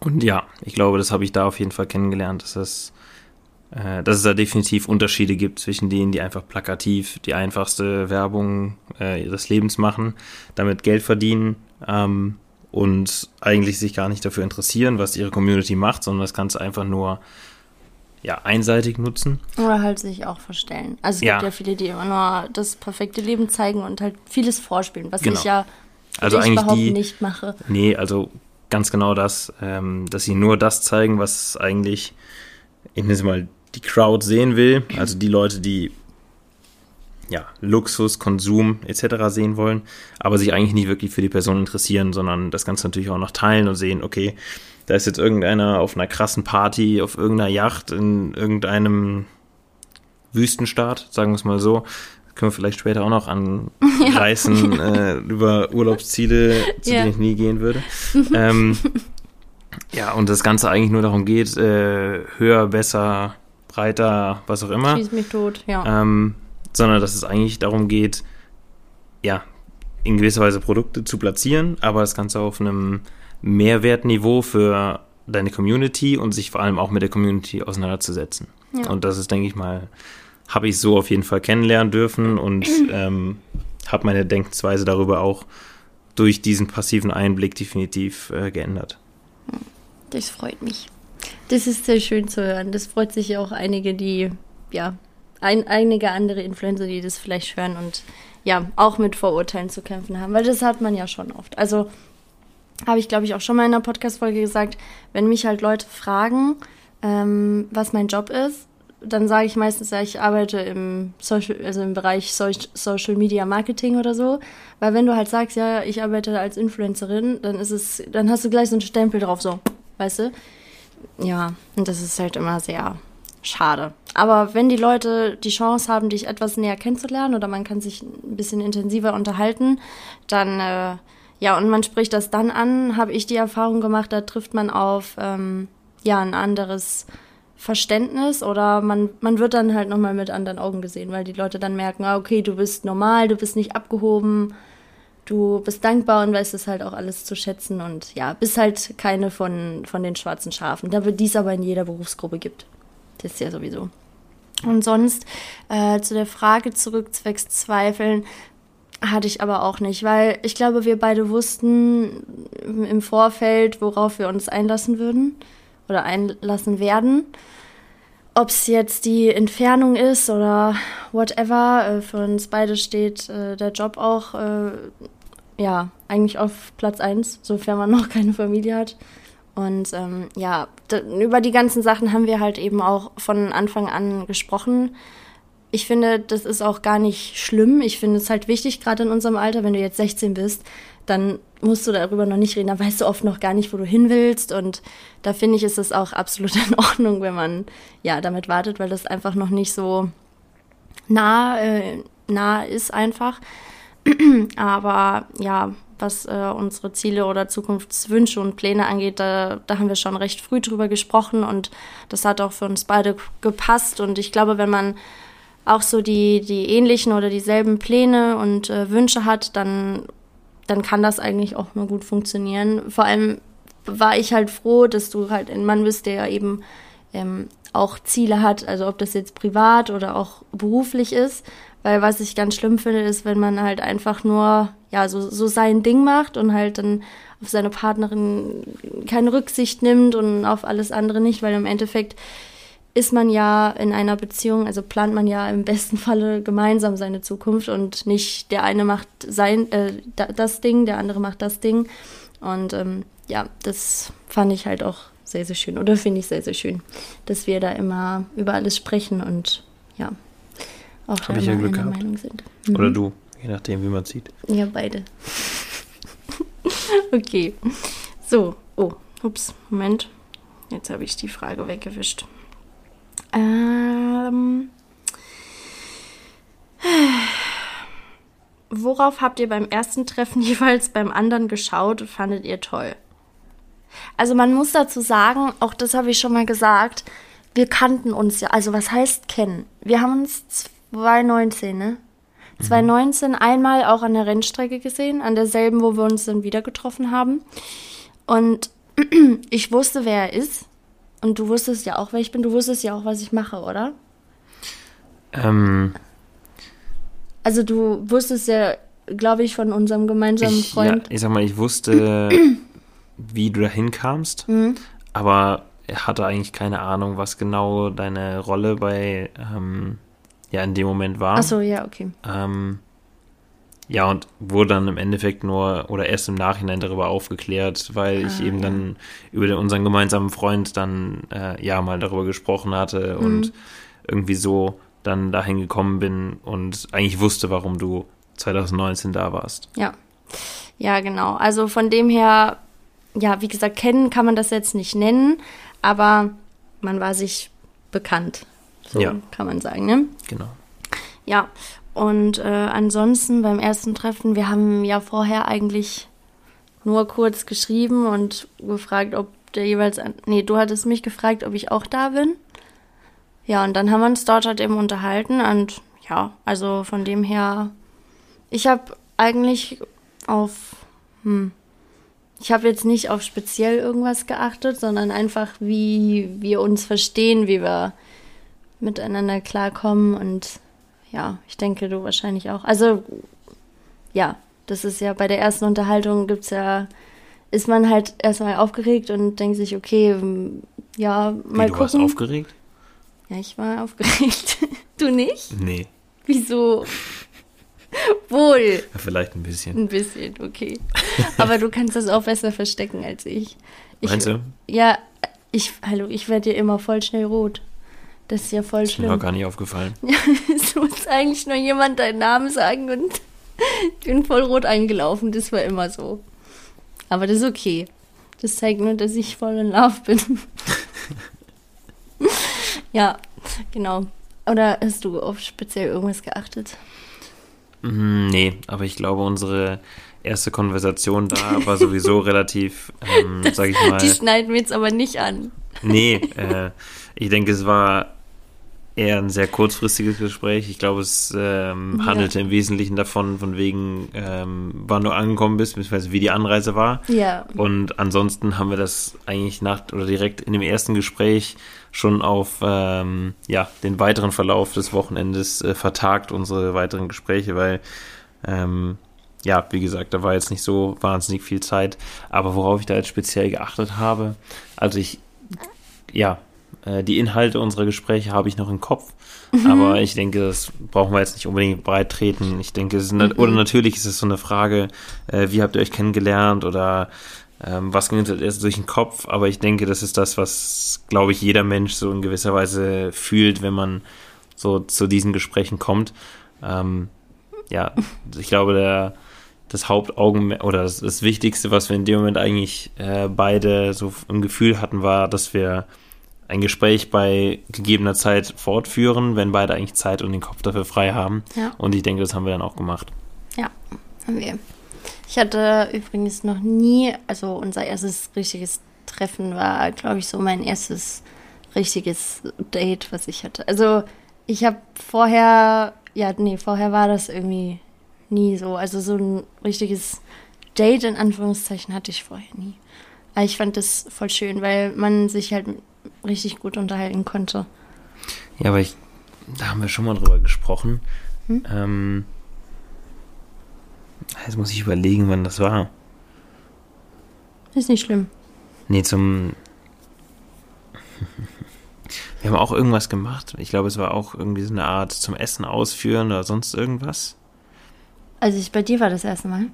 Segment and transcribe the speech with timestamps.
[0.00, 2.92] und ja, ich glaube, das habe ich da auf jeden Fall kennengelernt, dass es,
[3.70, 8.76] äh, dass es da definitiv Unterschiede gibt zwischen denen, die einfach plakativ die einfachste Werbung
[9.00, 10.14] äh, ihres Lebens machen,
[10.54, 11.56] damit Geld verdienen
[11.86, 12.36] ähm,
[12.70, 16.84] und eigentlich sich gar nicht dafür interessieren, was ihre Community macht, sondern das Ganze einfach
[16.84, 17.20] nur
[18.22, 19.40] ja, einseitig nutzen.
[19.56, 20.98] Oder halt sich auch verstellen.
[21.02, 21.34] Also es ja.
[21.34, 25.22] gibt ja viele, die immer nur das perfekte Leben zeigen und halt vieles vorspielen, was
[25.22, 25.38] genau.
[25.38, 25.66] ich ja
[26.20, 26.90] Also ich eigentlich überhaupt die.
[26.92, 27.56] nicht mache.
[27.68, 28.30] Nee, also
[28.70, 32.14] ganz genau das, ähm, dass sie nur das zeigen, was eigentlich,
[32.94, 34.84] ich nenne es mal, die Crowd sehen will.
[34.96, 35.90] Also die Leute, die
[37.28, 39.16] ja, Luxus, Konsum etc.
[39.28, 39.82] sehen wollen,
[40.20, 43.30] aber sich eigentlich nicht wirklich für die Person interessieren, sondern das Ganze natürlich auch noch
[43.30, 44.36] teilen und sehen, okay,
[44.92, 49.24] da ist jetzt irgendeiner auf einer krassen Party, auf irgendeiner Yacht in irgendeinem
[50.34, 51.84] Wüstenstaat, sagen wir es mal so.
[52.26, 54.94] Das können wir vielleicht später auch noch anreißen ja.
[54.94, 56.98] äh, über Urlaubsziele, zu ja.
[56.98, 57.82] denen ich nie gehen würde.
[58.34, 58.76] ähm,
[59.92, 63.36] ja, und das Ganze eigentlich nur darum geht, äh, höher, besser,
[63.68, 64.98] breiter, was auch immer.
[64.98, 66.02] Schieß mich tot, ja.
[66.02, 66.34] Ähm,
[66.74, 68.24] sondern dass es eigentlich darum geht,
[69.22, 69.42] ja,
[70.04, 73.00] in gewisser Weise Produkte zu platzieren, aber das Ganze auf einem
[73.42, 78.48] Mehrwertniveau für deine Community und sich vor allem auch mit der Community auseinanderzusetzen.
[78.72, 78.90] Ja.
[78.90, 79.88] Und das ist, denke ich mal,
[80.48, 83.38] habe ich so auf jeden Fall kennenlernen dürfen und ähm,
[83.88, 85.44] habe meine Denkensweise darüber auch
[86.14, 88.98] durch diesen passiven Einblick definitiv äh, geändert.
[90.10, 90.88] Das freut mich.
[91.48, 92.72] Das ist sehr schön zu hören.
[92.72, 94.30] Das freut sich ja auch einige, die
[94.70, 94.96] ja
[95.40, 98.02] ein, einige andere Influencer, die das vielleicht hören und
[98.44, 101.56] ja, auch mit Vorurteilen zu kämpfen haben, weil das hat man ja schon oft.
[101.58, 101.90] Also
[102.86, 104.78] habe ich, glaube ich, auch schon mal in einer Podcast-Folge gesagt,
[105.12, 106.56] wenn mich halt Leute fragen,
[107.02, 108.66] ähm, was mein Job ist,
[109.04, 113.44] dann sage ich meistens, ja, ich arbeite im Social, also im Bereich so Social Media
[113.44, 114.38] Marketing oder so.
[114.78, 118.44] Weil wenn du halt sagst, ja, ich arbeite als Influencerin, dann ist es, dann hast
[118.44, 119.58] du gleich so einen Stempel drauf, so,
[119.98, 120.32] weißt du?
[121.18, 122.96] Ja, und das ist halt immer sehr
[123.42, 123.92] schade.
[124.14, 128.02] Aber wenn die Leute die Chance haben, dich etwas näher kennenzulernen oder man kann sich
[128.02, 129.80] ein bisschen intensiver unterhalten,
[130.28, 130.96] dann äh,
[131.42, 134.70] ja, und man spricht das dann an, habe ich die Erfahrung gemacht, da trifft man
[134.70, 135.66] auf ähm,
[136.04, 137.04] ja ein anderes
[137.56, 141.58] Verständnis oder man, man wird dann halt nochmal mit anderen Augen gesehen, weil die Leute
[141.58, 144.54] dann merken, ah, okay, du bist normal, du bist nicht abgehoben,
[145.24, 148.94] du bist dankbar und weißt es halt auch alles zu schätzen und ja, bist halt
[148.96, 152.66] keine von, von den schwarzen Schafen, da wird dies aber in jeder Berufsgruppe gibt.
[153.18, 153.90] Das ist ja sowieso.
[154.64, 155.26] Und sonst
[155.68, 158.26] äh, zu der Frage zurück, zwecks Zweifeln,
[159.02, 162.22] hatte ich aber auch nicht, weil ich glaube, wir beide wussten
[162.64, 165.36] im Vorfeld, worauf wir uns einlassen würden
[165.88, 167.24] oder einlassen werden.
[168.34, 170.74] Ob es jetzt die Entfernung ist oder
[171.10, 174.70] whatever, äh, für uns beide steht äh, der Job auch, äh,
[175.58, 178.96] ja, eigentlich auf Platz 1, sofern man noch keine Familie hat.
[179.54, 180.68] Und ähm, ja,
[181.20, 184.96] über die ganzen Sachen haben wir halt eben auch von Anfang an gesprochen.
[185.72, 187.80] Ich finde, das ist auch gar nicht schlimm.
[187.80, 190.62] Ich finde es halt wichtig, gerade in unserem Alter, wenn du jetzt 16 bist,
[191.06, 192.68] dann musst du darüber noch nicht reden.
[192.68, 194.52] Da weißt du oft noch gar nicht, wo du hin willst.
[194.52, 194.82] Und
[195.22, 197.64] da finde ich, ist es auch absolut in Ordnung, wenn man
[198.02, 200.10] ja damit wartet, weil das einfach noch nicht so
[201.08, 203.40] nah, äh, nah ist einfach.
[204.56, 209.96] Aber ja, was äh, unsere Ziele oder Zukunftswünsche und Pläne angeht, da, da haben wir
[209.96, 211.70] schon recht früh drüber gesprochen und
[212.10, 214.00] das hat auch für uns beide gepasst.
[214.00, 214.96] Und ich glaube, wenn man
[215.64, 220.02] auch so die, die ähnlichen oder dieselben Pläne und äh, Wünsche hat, dann,
[220.66, 222.90] dann kann das eigentlich auch nur gut funktionieren.
[222.90, 223.38] Vor allem
[223.84, 226.62] war ich halt froh, dass du halt ein Mann bist, der eben
[227.12, 231.44] ähm, auch Ziele hat, also ob das jetzt privat oder auch beruflich ist,
[231.82, 235.46] weil was ich ganz schlimm finde, ist, wenn man halt einfach nur, ja, so, so
[235.46, 237.02] sein Ding macht und halt dann
[237.40, 238.64] auf seine Partnerin
[239.08, 242.14] keine Rücksicht nimmt und auf alles andere nicht, weil im Endeffekt
[242.94, 247.22] ist man ja in einer Beziehung, also plant man ja im besten Falle gemeinsam seine
[247.22, 251.88] Zukunft und nicht der eine macht sein, äh, das Ding, der andere macht das Ding.
[252.40, 256.42] Und ähm, ja, das fand ich halt auch sehr, sehr schön oder finde ich sehr,
[256.42, 256.82] sehr schön,
[257.24, 259.64] dass wir da immer über alles sprechen und
[259.96, 260.12] ja,
[261.06, 261.96] auch Hab ich ja Glück gehabt.
[261.96, 262.42] Meinung sind.
[262.66, 262.76] Mhm.
[262.76, 264.28] Oder du, je nachdem, wie man sieht.
[264.48, 265.04] Ja, beide.
[267.12, 267.54] okay.
[268.26, 270.08] So, oh, ups, Moment.
[270.70, 272.26] Jetzt habe ich die Frage weggewischt.
[273.32, 274.70] Ähm,
[278.70, 282.94] worauf habt ihr beim ersten Treffen jeweils beim anderen geschaut und fandet ihr toll?
[284.16, 287.04] Also man muss dazu sagen, auch das habe ich schon mal gesagt,
[287.54, 289.66] wir kannten uns ja, also was heißt kennen?
[289.82, 290.44] Wir haben uns
[290.92, 291.96] 2019, ne?
[292.60, 293.36] 2019 mhm.
[293.36, 297.42] einmal auch an der Rennstrecke gesehen, an derselben, wo wir uns dann wieder getroffen haben.
[298.26, 298.70] Und
[299.50, 300.66] ich wusste, wer er ist.
[301.22, 302.42] Und du wusstest ja auch, wer ich bin.
[302.42, 303.92] Du wusstest ja auch, was ich mache, oder?
[305.32, 305.94] Ähm.
[307.44, 308.74] Also du wusstest ja,
[309.06, 311.08] glaube ich, von unserem gemeinsamen ich, Freund.
[311.08, 312.28] Ja, ich sag mal, ich wusste,
[313.16, 314.74] wie du dahin kamst, mhm.
[315.12, 319.98] aber er hatte eigentlich keine Ahnung, was genau deine Rolle bei ähm,
[320.50, 321.38] ja in dem Moment war.
[321.38, 322.10] Ach so, ja, okay.
[322.24, 322.78] Ähm,
[323.92, 328.40] ja, und wurde dann im Endeffekt nur oder erst im Nachhinein darüber aufgeklärt, weil ich
[328.40, 328.62] Ah, eben ja.
[328.64, 328.96] dann
[329.32, 333.52] über unseren gemeinsamen Freund dann äh, ja mal darüber gesprochen hatte und Mhm.
[334.08, 338.04] irgendwie so dann dahin gekommen bin und eigentlich wusste, warum du
[338.36, 339.68] 2019 da warst.
[339.76, 339.92] Ja.
[340.78, 341.34] Ja, genau.
[341.34, 342.56] Also von dem her,
[343.14, 345.38] ja, wie gesagt, kennen kann man das jetzt nicht nennen,
[345.82, 346.30] aber
[346.80, 347.50] man war sich
[347.90, 348.46] bekannt.
[348.88, 349.14] So Ja.
[349.30, 350.04] kann man sagen, ne?
[350.28, 350.48] Genau.
[351.26, 351.48] Ja.
[351.94, 356.08] Und äh, ansonsten beim ersten Treffen, wir haben ja vorher eigentlich
[356.84, 360.14] nur kurz geschrieben und gefragt, ob der jeweils an.
[360.26, 362.36] Nee, du hattest mich gefragt, ob ich auch da bin.
[363.44, 367.22] Ja, und dann haben wir uns dort halt eben unterhalten und ja, also von dem
[367.22, 367.70] her,
[368.50, 369.80] ich habe eigentlich
[370.26, 370.76] auf,
[371.22, 371.52] hm,
[372.40, 377.60] ich habe jetzt nicht auf speziell irgendwas geachtet, sondern einfach, wie wir uns verstehen, wie
[377.60, 377.92] wir
[378.80, 380.60] miteinander klarkommen und
[381.12, 382.64] ja, ich denke, du wahrscheinlich auch.
[382.64, 383.02] Also,
[384.12, 386.88] ja, das ist ja bei der ersten Unterhaltung gibt's ja,
[387.50, 390.16] ist man halt erstmal aufgeregt und denkt sich, okay,
[390.96, 392.06] ja, mal Wie, du warst gucken.
[392.06, 392.54] aufgeregt?
[393.28, 394.58] ja, ich war aufgeregt.
[394.98, 395.58] du nicht?
[395.60, 395.86] Nee,
[396.26, 396.84] Wieso?
[398.28, 398.82] Wohl.
[398.92, 399.76] ja, vielleicht ein bisschen.
[399.76, 400.78] Ein bisschen, okay.
[401.36, 403.56] Aber du kannst das auch besser verstecken als ich.
[404.00, 404.40] ich Meinst du?
[404.66, 404.98] Ja,
[405.50, 407.60] ich, hallo, ich werde dir immer voll schnell rot.
[408.28, 409.20] Das ist ja voll Ist mir noch schlimm.
[409.20, 409.94] gar nicht aufgefallen.
[410.54, 413.12] es muss eigentlich nur jemand deinen Namen sagen und
[414.00, 415.32] ich bin voll rot eingelaufen.
[415.32, 416.22] Das war immer so.
[417.08, 417.86] Aber das ist okay.
[418.40, 420.20] Das zeigt nur, dass ich voll in Love bin.
[422.92, 423.18] ja,
[423.72, 424.06] genau.
[424.46, 426.76] Oder hast du auf speziell irgendwas geachtet?
[427.82, 429.80] Mm, Nee, aber ich glaube, unsere
[430.22, 433.98] erste Konversation da war sowieso relativ, ähm, sag ich mal.
[433.98, 435.52] Die schneiden wir jetzt aber nicht an.
[435.82, 436.70] Nee, äh,
[437.14, 438.06] ich denke, es war
[438.94, 440.68] eher ein sehr kurzfristiges Gespräch.
[440.68, 442.04] Ich glaube, es ähm, Ja.
[442.06, 446.74] handelte im Wesentlichen davon, von wegen, ähm, wann du angekommen bist, beziehungsweise wie die Anreise
[446.74, 447.00] war.
[447.08, 447.46] Ja.
[447.56, 451.56] Und ansonsten haben wir das eigentlich nach oder direkt in dem ersten Gespräch
[451.90, 457.80] schon auf ähm, ja, den weiteren Verlauf des Wochenendes äh, vertagt, unsere weiteren Gespräche, weil
[458.46, 458.98] ähm,
[459.44, 461.96] ja, wie gesagt, da war jetzt nicht so wahnsinnig viel Zeit.
[462.28, 464.36] Aber worauf ich da jetzt speziell geachtet habe,
[464.76, 465.18] also ich,
[466.12, 466.36] ja,
[466.84, 469.12] die Inhalte unserer Gespräche habe ich noch im Kopf.
[469.68, 472.58] Aber ich denke, das brauchen wir jetzt nicht unbedingt breit treten.
[472.58, 474.88] Ich denke, es ist na oder natürlich ist es so eine Frage,
[475.26, 477.10] äh, wie habt ihr euch kennengelernt oder
[477.62, 479.28] ähm, was ging uns erstes durch den Kopf?
[479.28, 483.12] Aber ich denke, das ist das, was, glaube ich, jeder Mensch so in gewisser Weise
[483.12, 484.00] fühlt, wenn man
[484.56, 486.14] so zu diesen Gesprächen kommt.
[486.62, 487.08] Ähm,
[487.68, 487.92] ja,
[488.38, 489.14] ich glaube, der,
[489.68, 494.14] das Hauptaugenmerk oder das, das Wichtigste, was wir in dem Moment eigentlich äh, beide so
[494.28, 495.86] im Gefühl hatten, war, dass wir
[496.52, 501.12] ein Gespräch bei gegebener Zeit fortführen, wenn beide eigentlich Zeit und den Kopf dafür frei
[501.12, 501.42] haben.
[501.56, 501.72] Ja.
[501.78, 503.08] Und ich denke, das haben wir dann auch gemacht.
[503.56, 503.70] Ja,
[504.26, 504.58] haben wir.
[505.26, 510.62] Ich hatte übrigens noch nie, also unser erstes richtiges Treffen war, glaube ich, so mein
[510.62, 511.22] erstes
[511.74, 513.66] richtiges Date, was ich hatte.
[513.66, 514.02] Also
[514.46, 517.80] ich habe vorher, ja, nee, vorher war das irgendwie
[518.28, 518.76] nie so.
[518.76, 520.20] Also so ein richtiges
[520.76, 522.74] Date in Anführungszeichen hatte ich vorher nie.
[523.34, 525.66] Aber ich fand das voll schön, weil man sich halt
[526.24, 527.66] richtig gut unterhalten konnte.
[528.58, 528.96] Ja, aber ich,
[529.58, 531.00] da haben wir schon mal drüber gesprochen.
[531.46, 531.64] Hm?
[531.70, 532.24] Ähm,
[534.46, 535.90] jetzt muss ich überlegen, wann das war.
[537.74, 538.26] Ist nicht schlimm.
[538.88, 539.54] Nee, zum.
[542.42, 543.54] Wir haben auch irgendwas gemacht.
[543.58, 547.36] Ich glaube, es war auch irgendwie so eine Art zum Essen ausführen oder sonst irgendwas.
[548.40, 549.66] Also ich, bei dir war das erste Mal.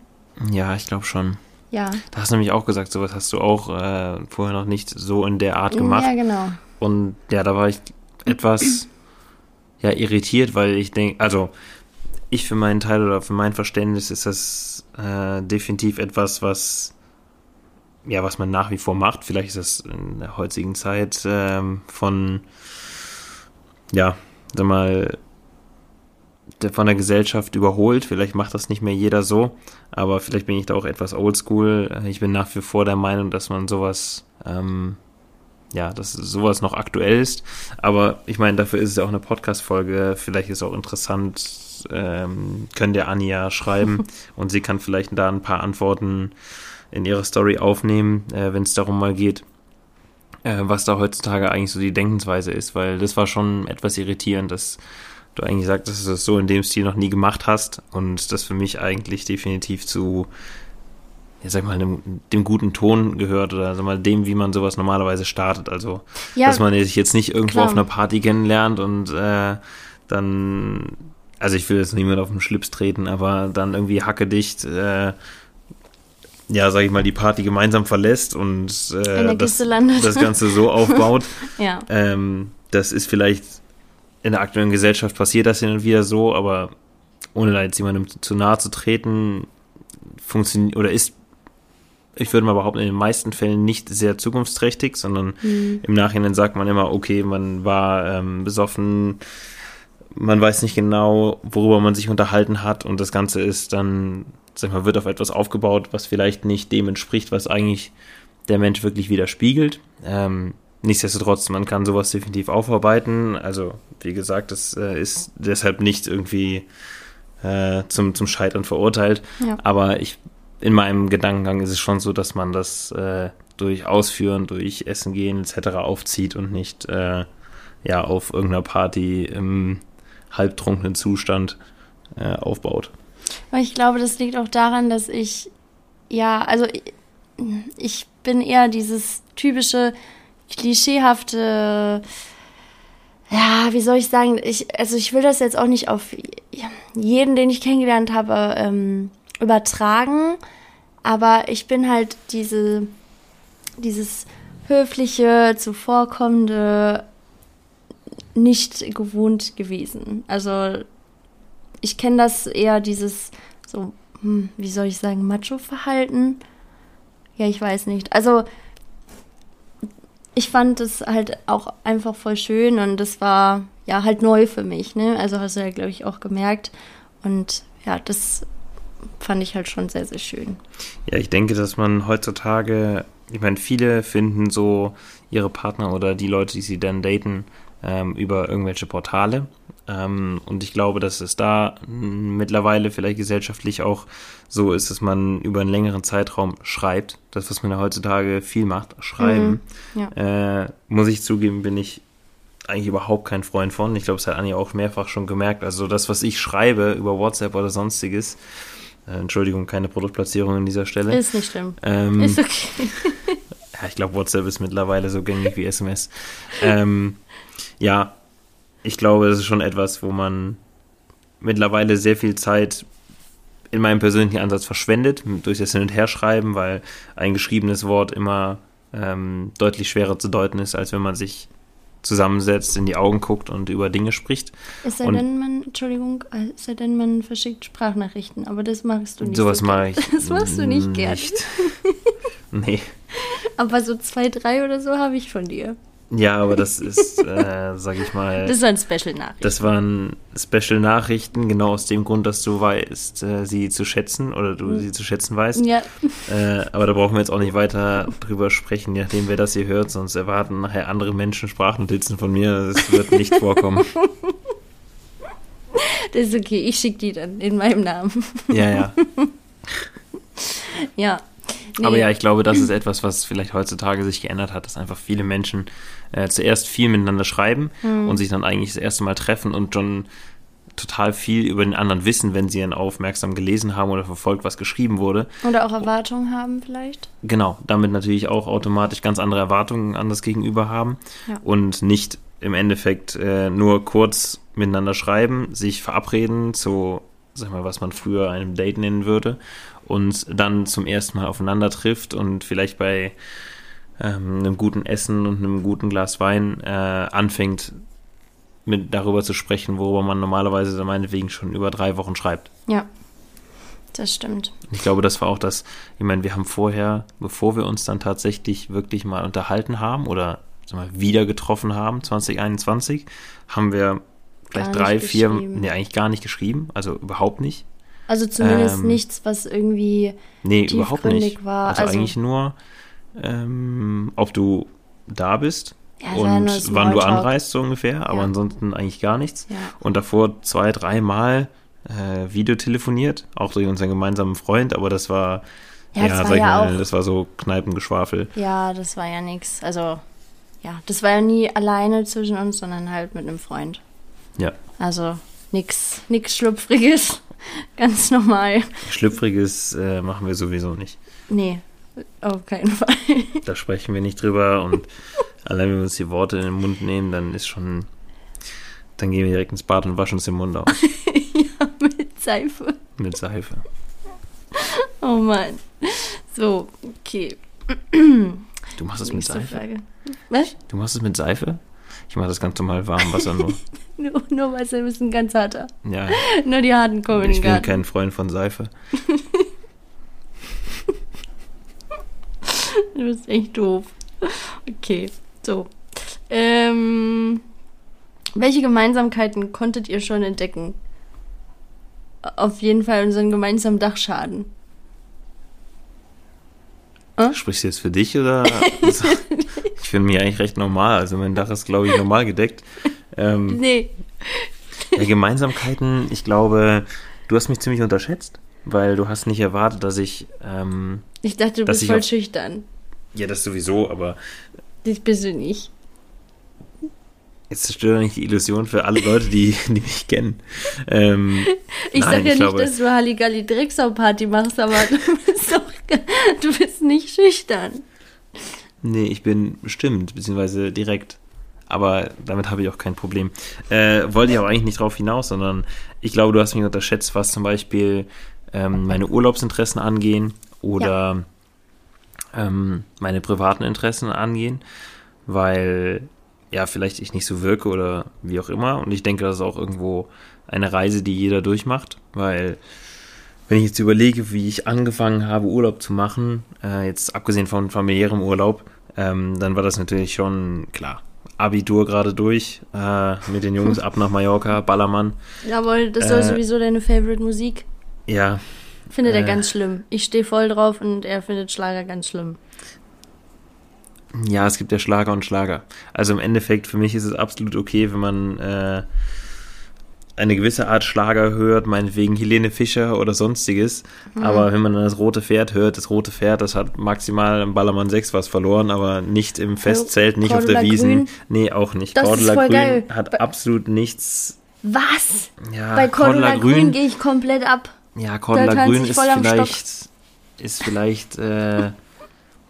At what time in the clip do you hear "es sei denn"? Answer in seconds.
234.84-235.38, 236.54-236.96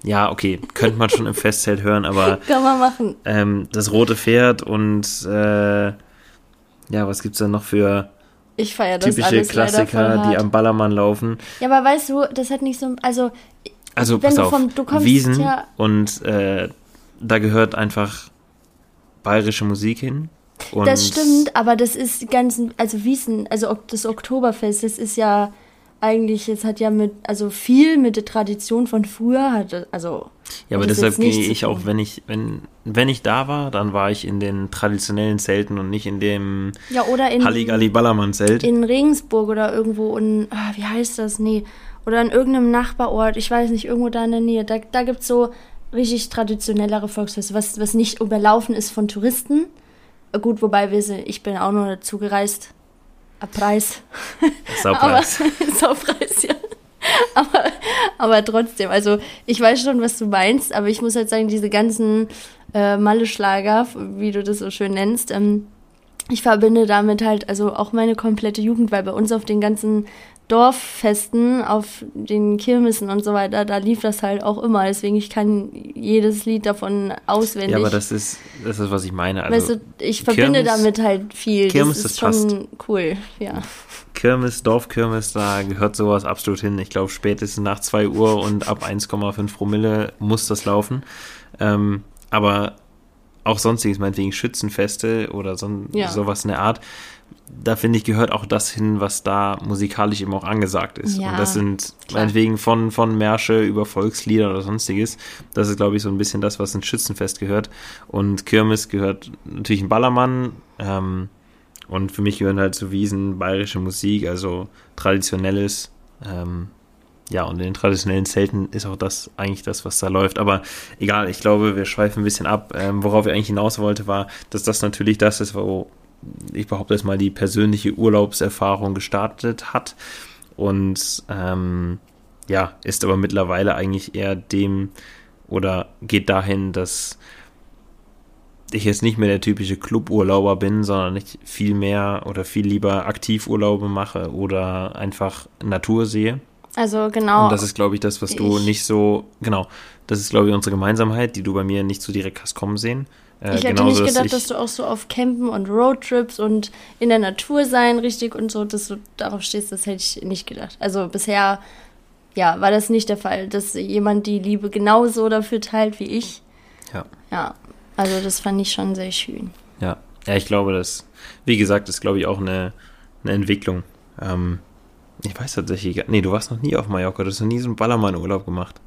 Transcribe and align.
ja, 0.05 0.31
okay, 0.31 0.61
könnte 0.75 0.99
man 0.99 1.09
schon 1.11 1.27
im 1.27 1.35
Festzelt 1.35 1.83
hören, 1.83 2.05
aber 2.05 2.37
Kann 2.47 2.63
man 2.63 2.79
machen. 2.79 3.17
ähm, 3.25 3.69
das 3.73 3.91
rote 3.91 4.15
Pferd 4.17 4.63
und 4.63 5.07
äh, 5.27 5.87
ja, 5.89 7.07
was 7.07 7.23
gibt's 7.23 7.39
da 7.39 7.49
noch 7.49 7.63
für 7.63 8.11
Ich 8.57 8.75
feiere 8.77 8.99
das 8.99 9.15
typische 9.15 9.29
alles 9.29 9.49
Klassiker, 9.49 10.25
die 10.31 10.37
am 10.37 10.51
Ballermann 10.51 10.93
laufen? 10.93 11.39
Ja, 11.61 11.69
aber 11.71 11.85
weißt 11.89 12.09
du, 12.11 12.25
das 12.33 12.51
hat 12.51 12.63
nicht 12.63 12.79
so... 12.79 12.95
Also, 13.03 13.31
Also 13.95 14.23
Wenn 14.23 14.29
pass 14.31 14.37
du 14.37 14.43
auf, 14.43 14.51
vom- 14.51 14.75
du 14.75 14.85
kommst 14.85 15.05
Wiesen 15.05 15.41
ja- 15.41 15.67
und 15.77 16.23
äh, 16.23 16.69
da 17.21 17.39
gehört 17.39 17.75
einfach 17.75 18.31
bayerische 19.23 19.65
Musik 19.65 19.99
hin. 19.99 20.29
Und 20.73 20.87
das 20.87 21.07
stimmt, 21.09 21.55
aber 21.55 21.77
das 21.77 21.97
ist 21.97 22.23
die 22.23 22.27
ganzen... 22.27 22.75
Also 22.77 23.05
Wiesen, 23.05 23.47
also 23.49 23.77
das 23.87 24.07
Oktoberfest, 24.07 24.83
das 24.83 24.99
ist 24.99 25.17
ja 25.17 25.53
eigentlich... 26.01 26.49
Es 26.49 26.65
hat 26.65 26.81
ja 26.81 26.91
mit... 26.91 27.13
Also 27.25 27.51
viel 27.51 27.97
mit 27.97 28.17
der 28.17 28.25
Tradition 28.25 28.87
von 28.87 29.05
früher 29.05 29.53
hat... 29.53 29.87
Also... 29.91 30.31
Ja, 30.71 30.79
aber 30.79 30.87
deshalb 30.87 31.19
jetzt 31.19 31.21
gehe 31.21 31.51
ich 31.51 31.67
auch, 31.67 31.81
wenn 31.85 31.99
ich, 31.99 32.23
wenn, 32.27 32.63
wenn 32.85 33.11
ich 33.11 33.21
da 33.21 33.49
war, 33.49 33.71
dann 33.71 33.93
war 33.93 34.11
ich 34.11 34.27
in 34.27 34.41
den 34.41 34.71
traditionellen 34.71 35.39
Zelten 35.39 35.79
und 35.79 35.91
nicht 35.91 36.07
in 36.07 36.21
dem 36.21 36.73
Ja, 36.89 37.05
oder 37.05 37.31
in... 37.31 37.45
Halligalli 37.45 37.91
Ballermann 37.91 38.33
Zelt. 38.33 38.63
in 38.63 38.83
Regensburg 38.83 39.51
oder 39.51 39.75
irgendwo 39.75 40.17
in, 40.17 40.49
ah, 40.51 40.73
wie 40.75 40.85
heißt 40.85 41.19
das? 41.19 41.39
Nee. 41.39 41.65
Oder 42.07 42.23
in 42.23 42.31
irgendeinem 42.31 42.71
Nachbarort, 42.71 43.37
ich 43.37 43.51
weiß 43.51 43.71
nicht, 43.71 43.85
irgendwo 43.85 44.09
da 44.09 44.25
in 44.25 44.31
der 44.31 44.41
Nähe. 44.41 44.65
Da, 44.65 44.79
da 44.79 45.03
gibt 45.03 45.21
es 45.21 45.27
so 45.27 45.51
richtig 45.93 46.31
traditionellere 46.31 47.09
Volksfeste, 47.09 47.53
was, 47.53 47.79
was 47.79 47.93
nicht 47.93 48.21
überlaufen 48.21 48.75
ist 48.75 48.91
von 48.91 49.09
Touristen. 49.09 49.67
Gut, 50.41 50.61
wobei 50.63 50.91
wir 50.91 51.03
sind, 51.03 51.27
ich 51.27 51.43
bin 51.43 51.57
auch 51.57 51.73
nur 51.73 51.87
dazu 51.87 52.19
gereist. 52.19 52.71
A 53.41 53.47
Preis. 53.47 54.03
Aber, 54.85 55.23
Saupreis. 55.23 55.43
Saupreis, 55.79 56.43
ja. 56.43 56.55
Aber, 57.35 57.65
aber 58.19 58.45
trotzdem, 58.45 58.91
also 58.91 59.19
ich 59.47 59.61
weiß 59.61 59.83
schon, 59.83 60.01
was 60.01 60.19
du 60.19 60.27
meinst, 60.27 60.75
aber 60.75 60.89
ich 60.89 61.01
muss 61.01 61.17
halt 61.17 61.31
sagen, 61.31 61.49
diese 61.49 61.71
ganzen 61.71 62.29
äh, 62.75 62.97
Malle-Schlager, 62.97 63.87
wie 64.17 64.33
du 64.33 64.43
das 64.43 64.59
so 64.59 64.71
schön 64.71 64.93
nennst, 64.93 65.31
ähm, 65.31 65.69
ich 66.29 66.43
verbinde 66.43 66.87
damit 66.87 67.25
halt 67.25 67.49
also 67.49 67.73
auch 67.73 67.93
meine 67.93 68.15
komplette 68.15 68.61
Jugend, 68.61 68.93
weil 68.93 69.03
bei 69.03 69.13
uns 69.13 69.33
auf 69.33 69.45
den 69.45 69.61
ganzen 69.61 70.07
Dorffesten, 70.49 71.63
auf 71.63 72.05
den 72.15 72.57
Kirmessen 72.57 73.11
und 73.11 73.23
so 73.25 73.33
weiter, 73.35 73.65
da 73.65 73.77
lief 73.77 74.01
das 74.01 74.23
halt 74.23 74.43
auch 74.43 74.63
immer. 74.63 74.85
Deswegen, 74.85 75.17
ich 75.17 75.31
kann 75.31 75.69
jedes 75.95 76.45
Lied 76.47 76.67
davon 76.67 77.13
auswendig. 77.27 77.73
Ja, 77.73 77.77
aber 77.79 77.91
das 77.91 78.11
ist, 78.11 78.39
das 78.65 78.79
ist, 78.79 78.91
was 78.91 79.05
ich 79.05 79.13
meine. 79.13 79.45
Also, 79.45 79.57
weißt 79.57 79.69
du, 79.99 80.05
ich 80.05 80.23
verbinde 80.23 80.63
Kirmes- 80.63 80.83
damit 80.83 80.99
halt 81.03 81.35
viel. 81.35 81.69
Kirmes, 81.71 82.03
das 82.03 82.13
ist 82.13 82.23
das 82.23 82.37
schon 82.51 82.69
cool, 82.89 83.17
ja. 83.39 83.63
Kirmes, 84.15 84.63
Dorfkirmes, 84.63 85.33
da 85.33 85.63
gehört 85.63 85.95
sowas 85.95 86.25
absolut 86.25 86.61
hin. 86.61 86.79
Ich 86.79 86.91
glaube, 86.91 87.09
spätestens 87.11 87.63
nach 87.63 87.79
2 87.81 88.09
Uhr 88.09 88.43
und 88.43 88.67
ab 88.69 88.83
1,5 88.85 89.55
Promille 89.55 90.13
muss 90.19 90.49
das 90.49 90.65
laufen. 90.65 91.05
Ähm, 91.61 92.03
aber 92.31 92.77
auch 93.45 93.59
sonstiges, 93.59 93.99
meinetwegen 93.99 94.33
Schützenfeste 94.33 95.31
oder 95.33 95.57
so, 95.57 95.71
Ja. 95.93 96.09
sowas 96.09 96.45
in 96.45 96.49
der 96.49 96.59
Art, 96.61 96.81
da 97.63 97.77
finde 97.77 97.99
ich, 97.99 98.05
gehört 98.05 98.33
auch 98.33 98.47
das 98.47 98.71
hin, 98.71 99.01
was 99.01 99.23
da 99.23 99.59
musikalisch 99.65 100.21
eben 100.21 100.35
auch 100.35 100.45
angesagt 100.45 100.99
ist. 100.99 101.19
Ja, 101.19 101.31
und 101.31 101.39
das 101.39 101.55
sind 101.55 101.95
klar. 102.07 102.21
meinetwegen 102.21 102.59
von, 102.59 102.91
von 102.91 103.17
Märsche 103.17 103.63
über 103.63 103.85
Volkslieder 103.85 104.51
oder 104.51 104.63
sonstiges. 104.63 105.19
Das 105.55 105.69
ist, 105.69 105.77
glaube 105.77 105.97
ich, 105.97 106.03
so 106.03 106.09
ein 106.09 106.19
bisschen 106.19 106.41
das, 106.41 106.59
was 106.59 106.75
ins 106.75 106.87
Schützenfest 106.87 107.41
gehört. 107.41 107.71
Und 108.07 108.47
Kirmes 108.47 108.89
gehört 108.89 109.31
natürlich 109.45 109.83
ein 109.83 109.89
Ballermann. 109.89 110.53
Ähm, 110.79 111.29
und 111.89 112.13
für 112.13 112.23
mich 112.23 112.39
gehören 112.39 112.61
halt 112.61 112.75
zu 112.75 112.91
Wiesen 112.91 113.39
bayerische 113.39 113.81
Musik, 113.81 114.29
also 114.29 114.69
traditionelles. 114.97 115.91
Ähm, 116.25 116.69
ja, 117.31 117.45
und 117.45 117.59
in 117.59 117.65
den 117.65 117.75
traditionellen 117.75 118.25
Zelten 118.25 118.69
ist 118.71 118.87
auch 118.87 118.97
das 118.97 119.31
eigentlich 119.37 119.63
das, 119.63 119.85
was 119.85 119.99
da 119.99 120.09
läuft. 120.09 120.39
Aber 120.39 120.63
egal, 120.99 121.29
ich 121.29 121.41
glaube, 121.41 121.77
wir 121.77 121.85
schweifen 121.85 122.21
ein 122.21 122.25
bisschen 122.25 122.47
ab. 122.47 122.73
Ähm, 122.75 123.03
worauf 123.03 123.27
ich 123.27 123.33
eigentlich 123.33 123.49
hinaus 123.49 123.79
wollte, 123.79 124.07
war, 124.07 124.29
dass 124.51 124.63
das 124.63 124.81
natürlich 124.81 125.19
das 125.19 125.41
ist, 125.41 125.55
wo 125.55 125.91
ich 126.53 126.67
behaupte 126.67 126.95
jetzt 126.95 127.05
mal 127.05 127.19
die 127.19 127.31
persönliche 127.31 127.93
Urlaubserfahrung 127.95 128.95
gestartet 128.95 129.73
hat. 129.73 129.95
Und 130.57 131.23
ähm, 131.29 131.99
ja, 132.49 132.73
ist 132.85 133.05
aber 133.05 133.17
mittlerweile 133.17 133.75
eigentlich 133.75 134.15
eher 134.15 134.35
dem 134.35 134.91
oder 135.47 135.89
geht 136.03 136.29
dahin, 136.29 136.73
dass 136.73 137.19
ich 138.71 138.85
jetzt 138.85 139.03
nicht 139.03 139.17
mehr 139.17 139.29
der 139.29 139.41
typische 139.41 139.77
Cluburlauber 139.77 140.57
bin, 140.57 140.85
sondern 140.85 141.17
ich 141.17 141.39
viel 141.45 141.75
mehr 141.75 142.25
oder 142.27 142.45
viel 142.45 142.67
lieber 142.67 143.07
Aktivurlaube 143.07 143.89
mache 143.89 144.33
oder 144.33 144.97
einfach 144.97 145.47
Natur 145.65 146.05
sehe. 146.05 146.41
Also 146.77 147.09
genau. 147.11 147.45
Und 147.45 147.53
das 147.53 147.63
ist, 147.63 147.75
glaube 147.75 147.95
ich, 147.95 148.01
das, 148.01 148.21
was 148.21 148.35
du 148.37 148.59
Ich- 148.59 148.65
nicht 148.67 148.85
so, 148.85 149.25
genau, 149.41 149.67
das 150.07 150.21
ist, 150.21 150.31
glaube 150.31 150.49
ich, 150.49 150.55
unsere 150.55 150.75
Gemeinsamheit, 150.77 151.35
die 151.35 151.43
du 151.43 151.55
bei 151.55 151.65
mir 151.65 151.83
nicht 151.83 152.03
so 152.03 152.13
direkt 152.13 152.43
hast 152.43 152.55
kommen 152.55 152.77
sehen. 152.77 153.07
Äh, 153.41 153.57
ich 153.57 153.65
hätte 153.65 153.85
nicht 153.85 154.05
gedacht, 154.05 154.25
ich, 154.27 154.31
dass 154.33 154.47
du 154.47 154.57
auch 154.57 154.67
so 154.69 154.85
auf 154.85 155.09
Campen 155.09 155.49
und 155.49 155.69
Roadtrips 155.69 156.41
und 156.41 156.71
in 156.99 157.09
der 157.09 157.19
Natur 157.21 157.65
sein 157.65 157.99
richtig 157.99 158.35
und 158.35 158.51
so, 158.51 158.65
dass 158.65 158.89
du 158.89 158.97
darauf 159.17 159.43
stehst, 159.43 159.71
das 159.73 159.87
hätte 159.87 159.97
ich 159.97 160.23
nicht 160.23 160.47
gedacht. 160.47 160.77
Also 160.81 161.07
bisher, 161.09 161.61
ja, 162.35 162.61
war 162.61 162.71
das 162.71 162.91
nicht 162.91 163.09
der 163.09 163.17
Fall, 163.17 163.47
dass 163.49 163.75
jemand 163.75 164.27
die 164.27 164.39
Liebe 164.41 164.71
genauso 164.71 165.29
dafür 165.29 165.61
teilt 165.61 166.01
wie 166.01 166.05
ich. 166.19 166.43
Ja. 166.93 167.05
Ja, 167.31 167.55
also 167.97 168.21
das 168.23 168.41
fand 168.41 168.61
ich 168.61 168.73
schon 168.73 168.95
sehr 168.95 169.13
schön. 169.13 169.51
Ja. 169.81 169.99
ja, 170.27 170.35
ich 170.35 170.47
glaube, 170.47 170.73
das, 170.73 171.07
wie 171.45 171.57
gesagt, 171.59 171.89
ist, 171.89 172.01
glaube 172.01 172.19
ich, 172.19 172.27
auch 172.27 172.39
eine, 172.39 172.73
eine 173.23 173.33
Entwicklung. 173.35 173.85
Ähm, 174.21 174.59
ich 175.25 175.39
weiß 175.39 175.55
tatsächlich, 175.55 175.97
gar- 175.97 176.07
nee, 176.09 176.21
du 176.23 176.33
warst 176.33 176.51
noch 176.51 176.61
nie 176.61 176.75
auf 176.77 176.89
Mallorca, 176.89 177.23
du 177.23 177.31
hast 177.31 177.41
noch 177.41 177.47
nie 177.47 177.59
so 177.61 177.67
einen 177.69 177.77
Ballermann-Urlaub 177.77 178.45
gemacht. 178.45 178.81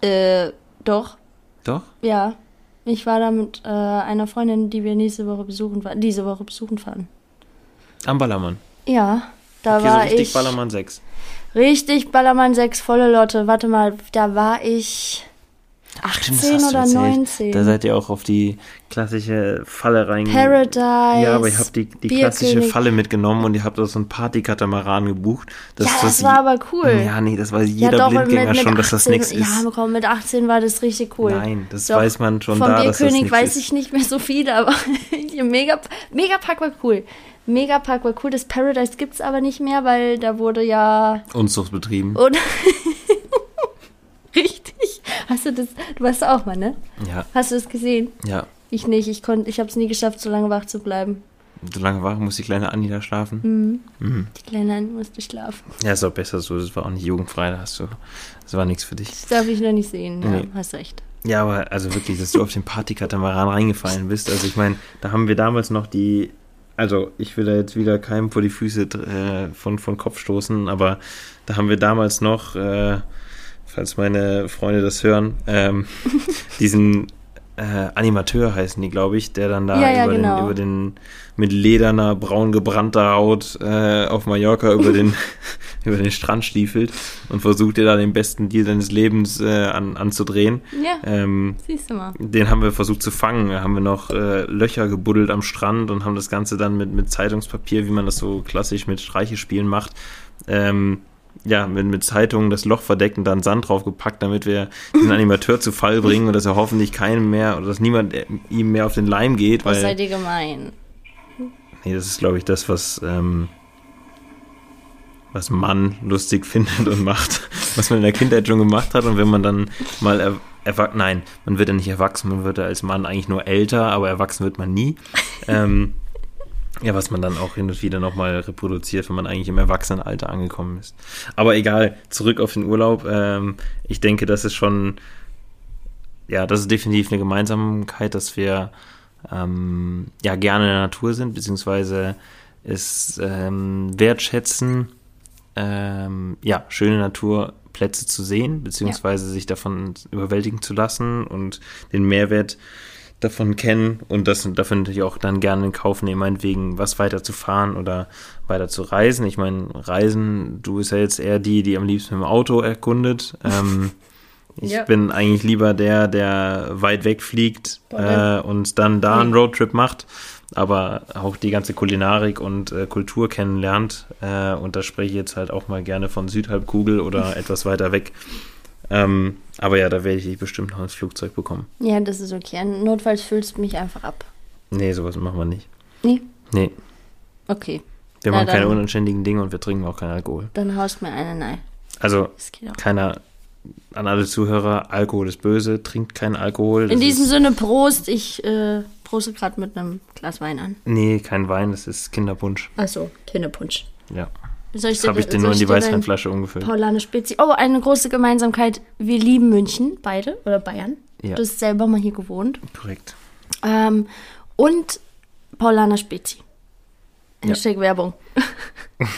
Äh, 0.00 0.52
doch, 0.84 1.16
Doch? 1.64 1.82
ja. 2.02 2.34
Ich 2.88 3.04
war 3.06 3.20
da 3.20 3.30
mit 3.30 3.62
äh, 3.64 3.68
einer 3.68 4.26
Freundin, 4.26 4.70
die 4.70 4.82
wir 4.82 4.94
nächste 4.94 5.26
Woche 5.26 5.44
besuchen 5.44 5.86
diese 5.96 6.24
Woche 6.24 6.44
besuchen 6.44 6.78
fahren. 6.78 7.08
Am 8.06 8.16
Ballermann. 8.18 8.56
Ja, 8.86 9.22
da 9.62 9.76
Okay, 9.76 9.86
so 9.88 9.94
war 9.94 10.02
richtig 10.04 10.20
ich. 10.20 10.32
Ballermann 10.32 10.70
6. 10.70 11.02
Richtig 11.54 12.10
Ballermann 12.10 12.54
6, 12.54 12.80
volle 12.80 13.10
Lotte. 13.10 13.46
Warte 13.46 13.68
mal, 13.68 13.94
da 14.12 14.34
war 14.34 14.62
ich 14.62 15.26
Ach, 16.02 16.14
stimmt, 16.14 16.44
18 16.44 16.64
oder 16.64 16.86
19. 16.86 17.52
Da 17.52 17.64
seid 17.64 17.84
ihr 17.84 17.96
auch 17.96 18.10
auf 18.10 18.22
die 18.22 18.58
klassische 18.90 19.62
Falle 19.66 20.08
reingegangen. 20.08 20.50
Paradise. 20.50 21.22
Ja, 21.24 21.36
aber 21.36 21.48
ihr 21.48 21.58
habt 21.58 21.76
die, 21.76 21.86
die 21.86 22.08
klassische 22.08 22.52
Bierkönig. 22.52 22.72
Falle 22.72 22.92
mitgenommen 22.92 23.44
und 23.44 23.54
ihr 23.54 23.64
habt 23.64 23.78
auch 23.78 23.86
so 23.86 23.98
einen 23.98 24.08
Partykatamaran 24.08 25.06
gebucht. 25.06 25.48
ja, 25.78 25.86
das 26.00 26.22
war 26.22 26.38
aber 26.38 26.58
cool. 26.72 27.02
Ja, 27.04 27.20
nee, 27.20 27.36
das 27.36 27.52
weiß 27.52 27.68
Ja, 27.68 27.90
jeder 27.90 27.98
doch, 27.98 28.10
Blindgänger 28.10 28.46
mit, 28.46 28.56
mit 28.56 28.62
schon, 28.62 28.74
dass 28.76 28.90
das 28.90 29.02
18 29.02 29.12
nichts 29.12 29.32
ist. 29.32 29.64
Ja, 29.64 29.70
komm, 29.74 29.92
mit 29.92 30.04
18 30.04 30.48
war 30.48 30.60
das 30.60 30.82
richtig 30.82 31.18
cool. 31.18 31.32
Nein, 31.32 31.66
das 31.70 31.86
Doch, 31.86 31.96
weiß 31.96 32.18
man 32.18 32.40
schon 32.40 32.58
Vom 32.58 32.68
da, 32.68 32.76
dass 32.76 32.86
das 32.86 32.98
Bierkönig 32.98 33.22
nichts 33.22 33.36
weiß 33.36 33.56
ich 33.56 33.72
nicht 33.72 33.92
mehr 33.92 34.04
so 34.04 34.18
viel, 34.18 34.48
aber 34.48 34.72
Mega, 35.42 35.80
Megapark 36.12 36.60
war 36.60 36.70
cool. 36.82 37.04
Megapark 37.46 38.04
war 38.04 38.14
cool. 38.22 38.30
Das 38.30 38.44
Paradise 38.44 38.92
gibt's 38.96 39.20
aber 39.20 39.40
nicht 39.40 39.60
mehr, 39.60 39.84
weil 39.84 40.18
da 40.18 40.38
wurde 40.38 40.62
ja. 40.62 41.22
Unzucht 41.32 41.72
betrieben. 41.72 42.14
Und 42.16 42.36
Richtig. 44.36 44.74
Hast 45.28 45.46
du 45.46 45.52
das? 45.52 45.68
Du 45.96 46.04
warst 46.04 46.24
auch 46.24 46.46
mal, 46.46 46.56
ne? 46.56 46.74
Ja, 47.06 47.24
Hast 47.34 47.50
du 47.50 47.54
das 47.56 47.68
gesehen? 47.68 48.08
ja. 48.24 48.46
Ich 48.70 48.86
nicht. 48.86 49.08
Ich 49.08 49.22
konnte, 49.22 49.48
ich 49.48 49.60
habe 49.60 49.70
es 49.70 49.76
nie 49.76 49.88
geschafft, 49.88 50.20
so 50.20 50.28
lange 50.28 50.50
wach 50.50 50.66
zu 50.66 50.80
bleiben. 50.80 51.22
So 51.72 51.80
lange 51.80 52.02
war, 52.02 52.14
muss 52.16 52.36
die 52.36 52.42
kleine 52.42 52.70
Anni 52.70 52.86
da 52.88 53.00
schlafen. 53.00 53.40
Mhm. 53.98 54.06
Mhm. 54.06 54.26
Die 54.36 54.42
Kleine 54.50 54.76
Anne 54.76 54.86
musste 54.88 55.22
schlafen. 55.22 55.64
Ja, 55.82 55.92
ist 55.92 56.04
auch 56.04 56.12
besser 56.12 56.40
so. 56.40 56.58
Das 56.58 56.76
war 56.76 56.84
auch 56.84 56.90
nicht 56.90 57.02
jugendfrei. 57.04 57.50
Da 57.50 57.60
hast 57.60 57.80
du, 57.80 57.88
das 58.42 58.52
war 58.54 58.66
nichts 58.66 58.84
für 58.84 58.94
dich. 58.94 59.08
Das 59.08 59.26
darf 59.26 59.46
ich 59.48 59.60
noch 59.62 59.72
nicht 59.72 59.88
sehen. 59.90 60.20
Ja, 60.22 60.28
Nee. 60.28 60.48
hast 60.54 60.74
recht. 60.74 61.02
Ja, 61.24 61.42
aber 61.42 61.72
also 61.72 61.94
wirklich, 61.94 62.18
dass 62.20 62.32
du 62.32 62.42
auf 62.42 62.52
den 62.52 62.62
Partykatamaran 62.62 63.48
reingefallen 63.48 64.08
bist. 64.08 64.28
Also 64.30 64.46
ich 64.46 64.56
meine, 64.56 64.76
da 65.00 65.12
haben 65.12 65.26
wir 65.28 65.34
damals 65.34 65.70
noch 65.70 65.86
die, 65.86 66.30
also 66.76 67.10
ich 67.16 67.36
will 67.38 67.46
da 67.46 67.54
jetzt 67.56 67.74
wieder 67.74 67.98
keinem 67.98 68.30
vor 68.30 68.42
die 68.42 68.50
Füße 68.50 68.82
äh, 68.82 69.54
von, 69.54 69.78
von 69.78 69.96
Kopf 69.96 70.18
stoßen, 70.18 70.68
aber 70.68 70.98
da 71.46 71.56
haben 71.56 71.70
wir 71.70 71.76
damals 71.78 72.20
noch, 72.20 72.54
äh, 72.54 72.98
falls 73.78 73.96
meine 73.96 74.48
Freunde 74.48 74.82
das 74.82 75.04
hören, 75.04 75.34
ähm, 75.46 75.86
diesen 76.58 77.06
äh, 77.54 77.62
Animateur 77.94 78.52
heißen 78.56 78.82
die, 78.82 78.88
glaube 78.90 79.16
ich, 79.16 79.32
der 79.32 79.48
dann 79.48 79.68
da 79.68 79.80
Ja, 79.80 79.90
ja, 79.92 80.04
über, 80.06 80.14
genau. 80.14 80.36
den, 80.36 80.44
über 80.44 80.54
den 80.54 80.92
mit 81.36 81.52
lederner, 81.52 82.16
braun 82.16 82.50
gebrannter 82.50 83.12
Haut 83.12 83.56
äh, 83.60 84.06
auf 84.06 84.26
Mallorca 84.26 84.72
über 84.72 84.92
den, 84.92 85.14
über 85.84 85.96
den 85.96 86.10
Strand 86.10 86.44
stiefelt 86.44 86.92
und 87.28 87.38
versucht 87.40 87.76
dir 87.76 87.84
da 87.84 87.96
den 87.96 88.12
besten 88.12 88.48
Deal 88.48 88.64
deines 88.64 88.90
Lebens 88.90 89.40
äh, 89.40 89.66
an, 89.66 89.96
anzudrehen. 89.96 90.60
Ja, 90.82 90.98
Ähm, 91.04 91.54
siehst 91.64 91.90
du 91.90 91.94
mal. 91.94 92.14
den 92.18 92.50
haben 92.50 92.62
wir 92.62 92.72
versucht 92.72 93.00
zu 93.02 93.12
fangen. 93.12 93.50
Da 93.50 93.60
haben 93.62 93.74
wir 93.74 93.80
noch 93.80 94.10
äh, 94.10 94.42
Löcher 94.50 94.88
gebuddelt 94.88 95.30
am 95.30 95.42
Strand 95.42 95.92
und 95.92 96.04
haben 96.04 96.16
das 96.16 96.28
Ganze 96.28 96.56
dann 96.56 96.76
mit, 96.76 96.92
mit 96.92 97.10
Zeitungspapier, 97.12 97.86
wie 97.86 97.92
man 97.92 98.06
das 98.06 98.16
so 98.16 98.42
klassisch 98.42 98.88
mit 98.88 99.00
Streichespielen 99.00 99.68
macht, 99.68 99.92
ähm, 100.48 101.02
ja, 101.44 101.66
mit, 101.66 101.86
mit 101.86 102.04
Zeitungen 102.04 102.50
das 102.50 102.64
Loch 102.64 102.80
verdeckt 102.80 103.18
und 103.18 103.24
dann 103.24 103.42
Sand 103.42 103.68
draufgepackt, 103.68 104.22
damit 104.22 104.44
wir 104.46 104.68
diesen 104.94 105.10
Animateur 105.12 105.60
zu 105.60 105.72
Fall 105.72 106.00
bringen 106.02 106.26
und 106.26 106.32
dass 106.34 106.46
er 106.46 106.56
hoffentlich 106.56 106.92
keinem 106.92 107.30
mehr 107.30 107.56
oder 107.56 107.66
dass 107.66 107.80
niemand 107.80 108.12
äh, 108.14 108.26
ihm 108.50 108.72
mehr 108.72 108.86
auf 108.86 108.94
den 108.94 109.06
Leim 109.06 109.36
geht, 109.36 109.64
Was 109.64 109.76
weil 109.76 109.82
seid 109.82 110.00
ihr 110.00 110.08
gemein? 110.08 110.72
nee, 111.84 111.94
das 111.94 112.06
ist 112.06 112.18
glaube 112.18 112.38
ich 112.38 112.44
das, 112.44 112.68
was 112.68 113.00
ähm, 113.04 113.48
was 115.32 115.50
man 115.50 115.96
lustig 116.02 116.46
findet 116.46 116.88
und 116.88 117.04
macht, 117.04 117.48
was 117.76 117.90
man 117.90 117.98
in 117.98 118.02
der 118.02 118.12
Kindheit 118.12 118.46
schon 118.48 118.58
gemacht 118.58 118.94
hat 118.94 119.04
und 119.04 119.16
wenn 119.16 119.28
man 119.28 119.42
dann 119.42 119.70
mal 120.00 120.20
er, 120.20 120.36
erwach- 120.64 120.94
nein, 120.94 121.22
man 121.44 121.58
wird 121.58 121.68
ja 121.68 121.74
nicht 121.74 121.88
erwachsen, 121.88 122.30
man 122.30 122.44
wird 122.44 122.58
ja 122.58 122.64
als 122.64 122.82
Mann 122.82 123.04
eigentlich 123.06 123.28
nur 123.28 123.46
älter, 123.46 123.86
aber 123.92 124.08
erwachsen 124.08 124.44
wird 124.44 124.58
man 124.58 124.72
nie. 124.72 124.96
ähm, 125.46 125.94
ja, 126.82 126.94
was 126.94 127.10
man 127.10 127.20
dann 127.20 127.38
auch 127.38 127.56
hin 127.56 127.68
und 127.68 127.82
wieder 127.82 128.00
nochmal 128.00 128.38
reproduziert, 128.40 129.08
wenn 129.08 129.16
man 129.16 129.26
eigentlich 129.26 129.48
im 129.48 129.58
Erwachsenenalter 129.58 130.30
angekommen 130.30 130.78
ist. 130.78 130.94
Aber 131.34 131.56
egal, 131.56 131.96
zurück 132.08 132.40
auf 132.40 132.54
den 132.54 132.64
Urlaub. 132.64 133.04
Ähm, 133.04 133.56
ich 133.84 134.00
denke, 134.00 134.26
das 134.26 134.44
ist 134.44 134.54
schon, 134.54 134.96
ja, 136.28 136.46
das 136.46 136.60
ist 136.60 136.70
definitiv 136.70 137.10
eine 137.10 137.18
Gemeinsamkeit, 137.18 138.14
dass 138.14 138.36
wir 138.36 138.70
ähm, 139.32 140.08
ja 140.22 140.36
gerne 140.36 140.64
in 140.64 140.70
der 140.70 140.80
Natur 140.82 141.14
sind, 141.14 141.34
beziehungsweise 141.34 142.14
es 142.62 143.18
ähm, 143.22 143.98
wertschätzen, 143.98 144.88
ähm, 145.56 146.36
ja, 146.42 146.64
schöne 146.68 146.98
Naturplätze 146.98 148.06
zu 148.06 148.22
sehen, 148.22 148.62
beziehungsweise 148.62 149.28
sich 149.28 149.46
davon 149.46 149.94
überwältigen 150.12 150.62
zu 150.62 150.74
lassen 150.74 151.26
und 151.26 151.60
den 151.92 152.04
Mehrwert 152.04 152.56
davon 153.20 153.56
kennen 153.56 154.00
und 154.08 154.28
das 154.28 154.48
dafür 154.54 154.76
natürlich 154.76 155.02
auch 155.02 155.18
dann 155.18 155.40
gerne 155.40 155.66
in 155.66 155.72
Kauf 155.72 156.02
nehmen, 156.02 156.20
meinetwegen 156.20 156.78
was 156.78 156.98
weiter 156.98 157.22
zu 157.22 157.32
fahren 157.32 157.76
oder 157.76 158.06
weiter 158.46 158.68
zu 158.68 158.82
reisen. 158.82 159.26
Ich 159.26 159.36
meine, 159.36 159.66
Reisen, 159.74 160.60
du 160.62 160.76
bist 160.76 160.92
ja 160.92 160.98
jetzt 160.98 161.18
eher 161.18 161.38
die, 161.38 161.62
die 161.62 161.76
am 161.76 161.84
liebsten 161.86 162.14
mit 162.14 162.22
dem 162.24 162.28
Auto 162.28 162.60
erkundet. 162.60 163.36
Ähm, 163.44 163.90
ich 164.60 164.72
Ja. 164.72 164.82
bin 164.82 165.12
eigentlich 165.12 165.44
lieber 165.44 165.72
der, 165.72 166.08
der 166.08 166.68
weit 166.72 167.04
weg 167.04 167.22
fliegt 167.22 167.80
äh, 167.90 168.40
und 168.40 168.78
dann 168.80 169.00
da 169.00 169.20
einen. 169.20 169.32
Roadtrip 169.32 169.72
macht, 169.72 170.06
aber 170.54 171.02
auch 171.14 171.36
die 171.36 171.50
ganze 171.50 171.74
Kulinarik 171.74 172.40
und 172.40 172.72
äh, 172.72 172.86
Kultur 172.86 173.28
kennenlernt. 173.28 174.06
Äh, 174.20 174.54
und 174.54 174.74
da 174.74 174.82
spreche 174.82 175.10
ich 175.10 175.14
jetzt 175.16 175.36
halt 175.36 175.52
auch 175.52 175.68
mal 175.68 175.84
gerne 175.84 176.08
von 176.08 176.26
Südhalbkugel 176.26 176.98
oder 177.00 177.36
etwas 177.36 177.66
weiter 177.66 177.92
weg. 177.92 178.10
Ähm, 178.90 179.36
aber 179.58 179.76
ja, 179.78 179.88
da 179.88 180.04
werde 180.04 180.18
ich 180.20 180.38
bestimmt 180.38 180.70
noch 180.70 180.80
ins 180.82 180.94
Flugzeug 180.94 181.34
bekommen. 181.34 181.66
Ja, 181.80 182.00
das 182.00 182.20
ist 182.20 182.32
okay. 182.32 182.64
Notfalls 182.64 183.22
füllst 183.22 183.56
du 183.56 183.60
mich 183.60 183.76
einfach 183.76 184.04
ab. 184.04 184.24
Nee, 184.70 184.92
sowas 184.92 185.16
machen 185.16 185.38
wir 185.38 185.44
nicht. 185.44 185.66
Nee? 186.02 186.22
Nee, 186.52 186.70
Okay. 187.48 187.82
wir 188.22 188.32
Na 188.32 188.38
machen 188.38 188.48
keine 188.48 188.62
dann. 188.62 188.72
unanständigen 188.72 189.24
Dinge 189.24 189.42
und 189.42 189.52
wir 189.52 189.60
trinken 189.60 189.84
auch 189.84 189.96
keinen 189.96 190.12
Alkohol. 190.12 190.48
Dann 190.54 190.76
haust 190.76 191.02
mir 191.02 191.10
eine 191.10 191.34
nein. 191.34 191.58
Also 192.00 192.28
keiner, 192.76 193.20
an 193.94 194.06
alle 194.06 194.24
Zuhörer, 194.26 194.92
Alkohol 194.92 195.28
ist 195.28 195.42
böse, 195.42 195.82
trinkt 195.82 196.14
keinen 196.14 196.36
Alkohol. 196.36 196.90
In 196.90 197.00
diesem 197.00 197.24
Sinne, 197.26 197.52
Prost. 197.52 198.08
Ich 198.08 198.44
äh, 198.44 198.82
proste 199.04 199.32
gerade 199.32 199.60
mit 199.60 199.76
einem 199.76 200.00
Glas 200.14 200.40
Wein 200.40 200.58
an. 200.58 200.76
Nee, 200.84 201.18
kein 201.20 201.48
Wein, 201.48 201.70
das 201.72 201.86
ist 201.86 202.12
Kinderpunsch. 202.12 202.70
Achso, 202.76 203.10
Kinderpunsch. 203.26 203.86
Ja, 204.14 204.28
Soll 204.74 204.90
ich 204.90 205.00
das 205.00 205.08
habe 205.08 205.20
ich 205.20 205.26
dir 205.26 205.38
nur 205.38 205.52
in 205.52 205.58
die 205.58 205.68
Weißweinflasche 205.68 206.30
umgefüllt. 206.30 206.64
Paulane 206.64 207.00
Spezi. 207.00 207.36
Oh, 207.38 207.50
eine 207.50 207.80
große 207.80 208.08
Gemeinsamkeit. 208.08 208.80
Wir 208.98 209.18
lieben 209.18 209.48
München, 209.48 209.98
beide. 210.02 210.38
Oder 210.44 210.58
Bayern. 210.58 210.96
Ja. 211.22 211.34
Du 211.34 211.42
hast 211.42 211.58
selber 211.58 211.86
mal 211.86 212.00
hier 212.00 212.12
gewohnt. 212.12 212.60
Korrekt. 212.78 213.14
Ähm, 213.64 214.06
und 214.56 215.00
Paulaner 215.58 215.96
Spezi. 215.96 216.38
Ja. 217.42 217.50
Hashtag 217.50 217.78
Werbung. 217.78 218.12
und 218.98 219.08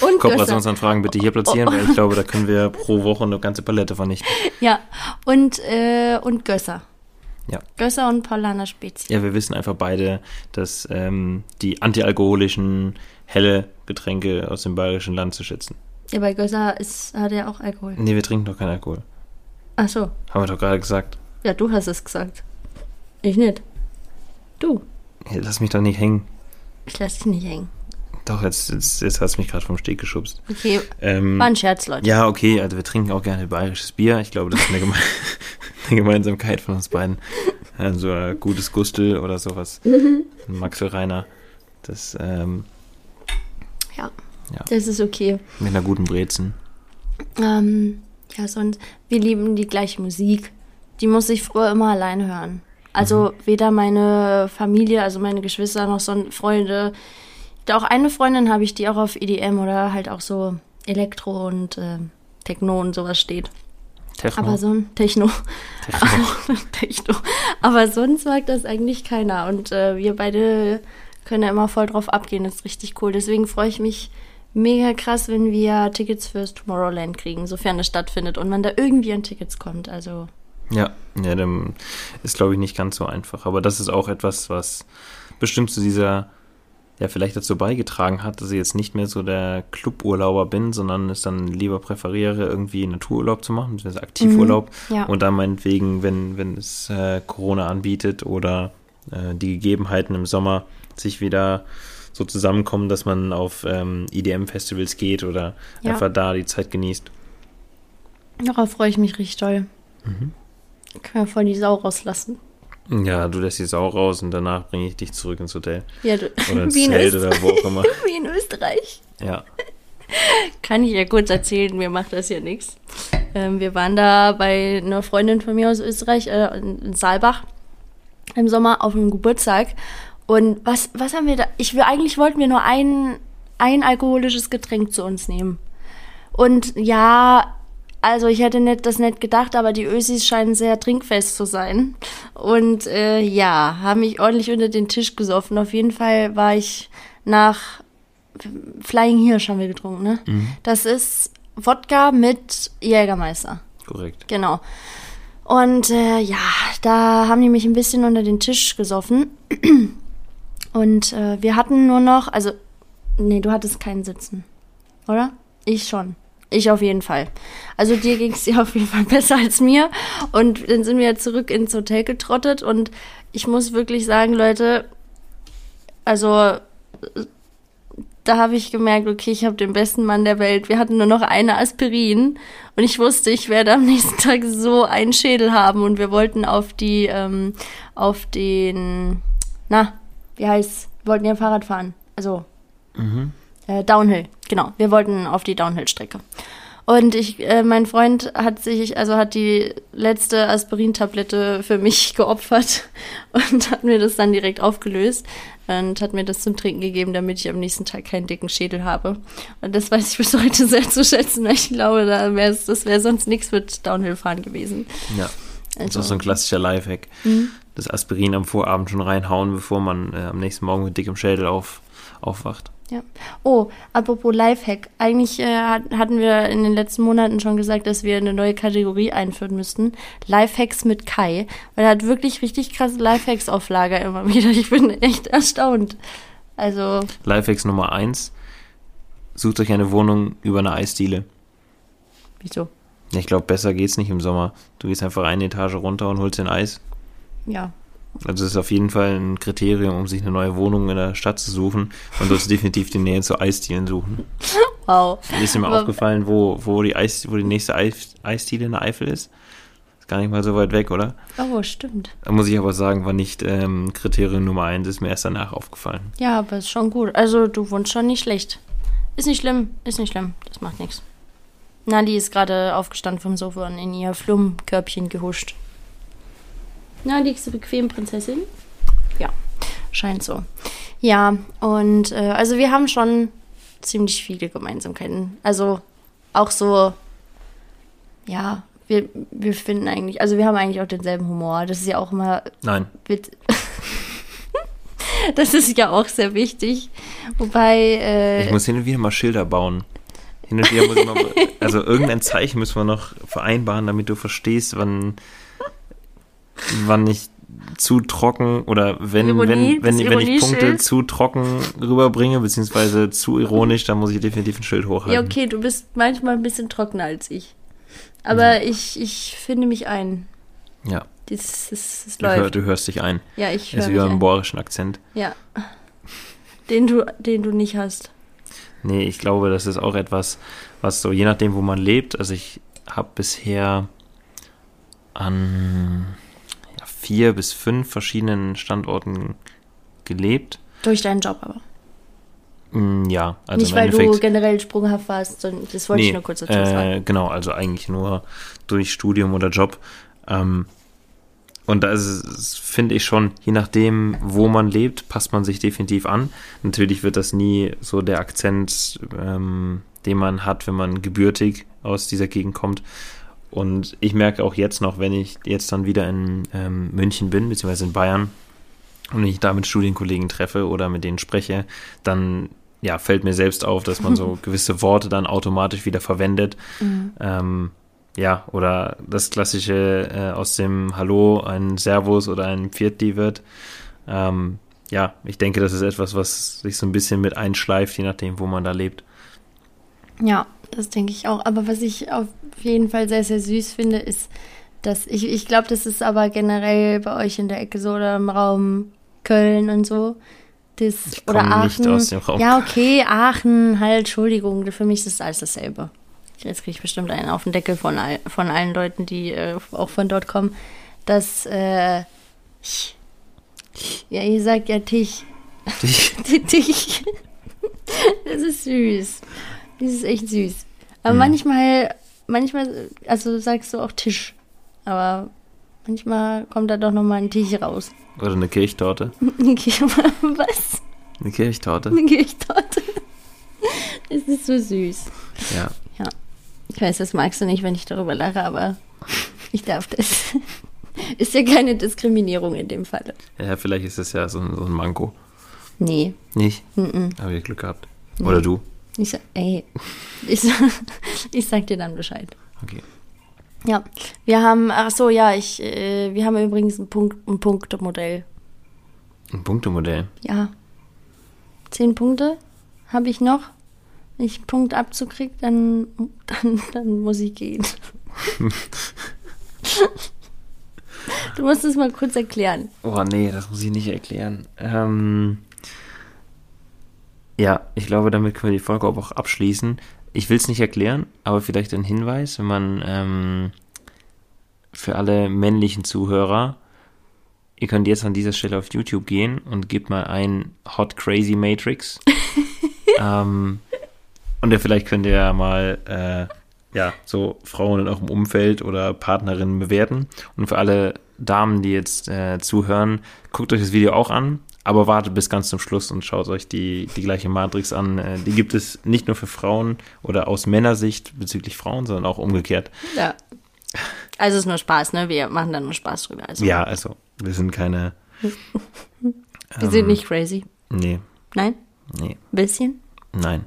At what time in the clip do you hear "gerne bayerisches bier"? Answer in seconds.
33.22-34.18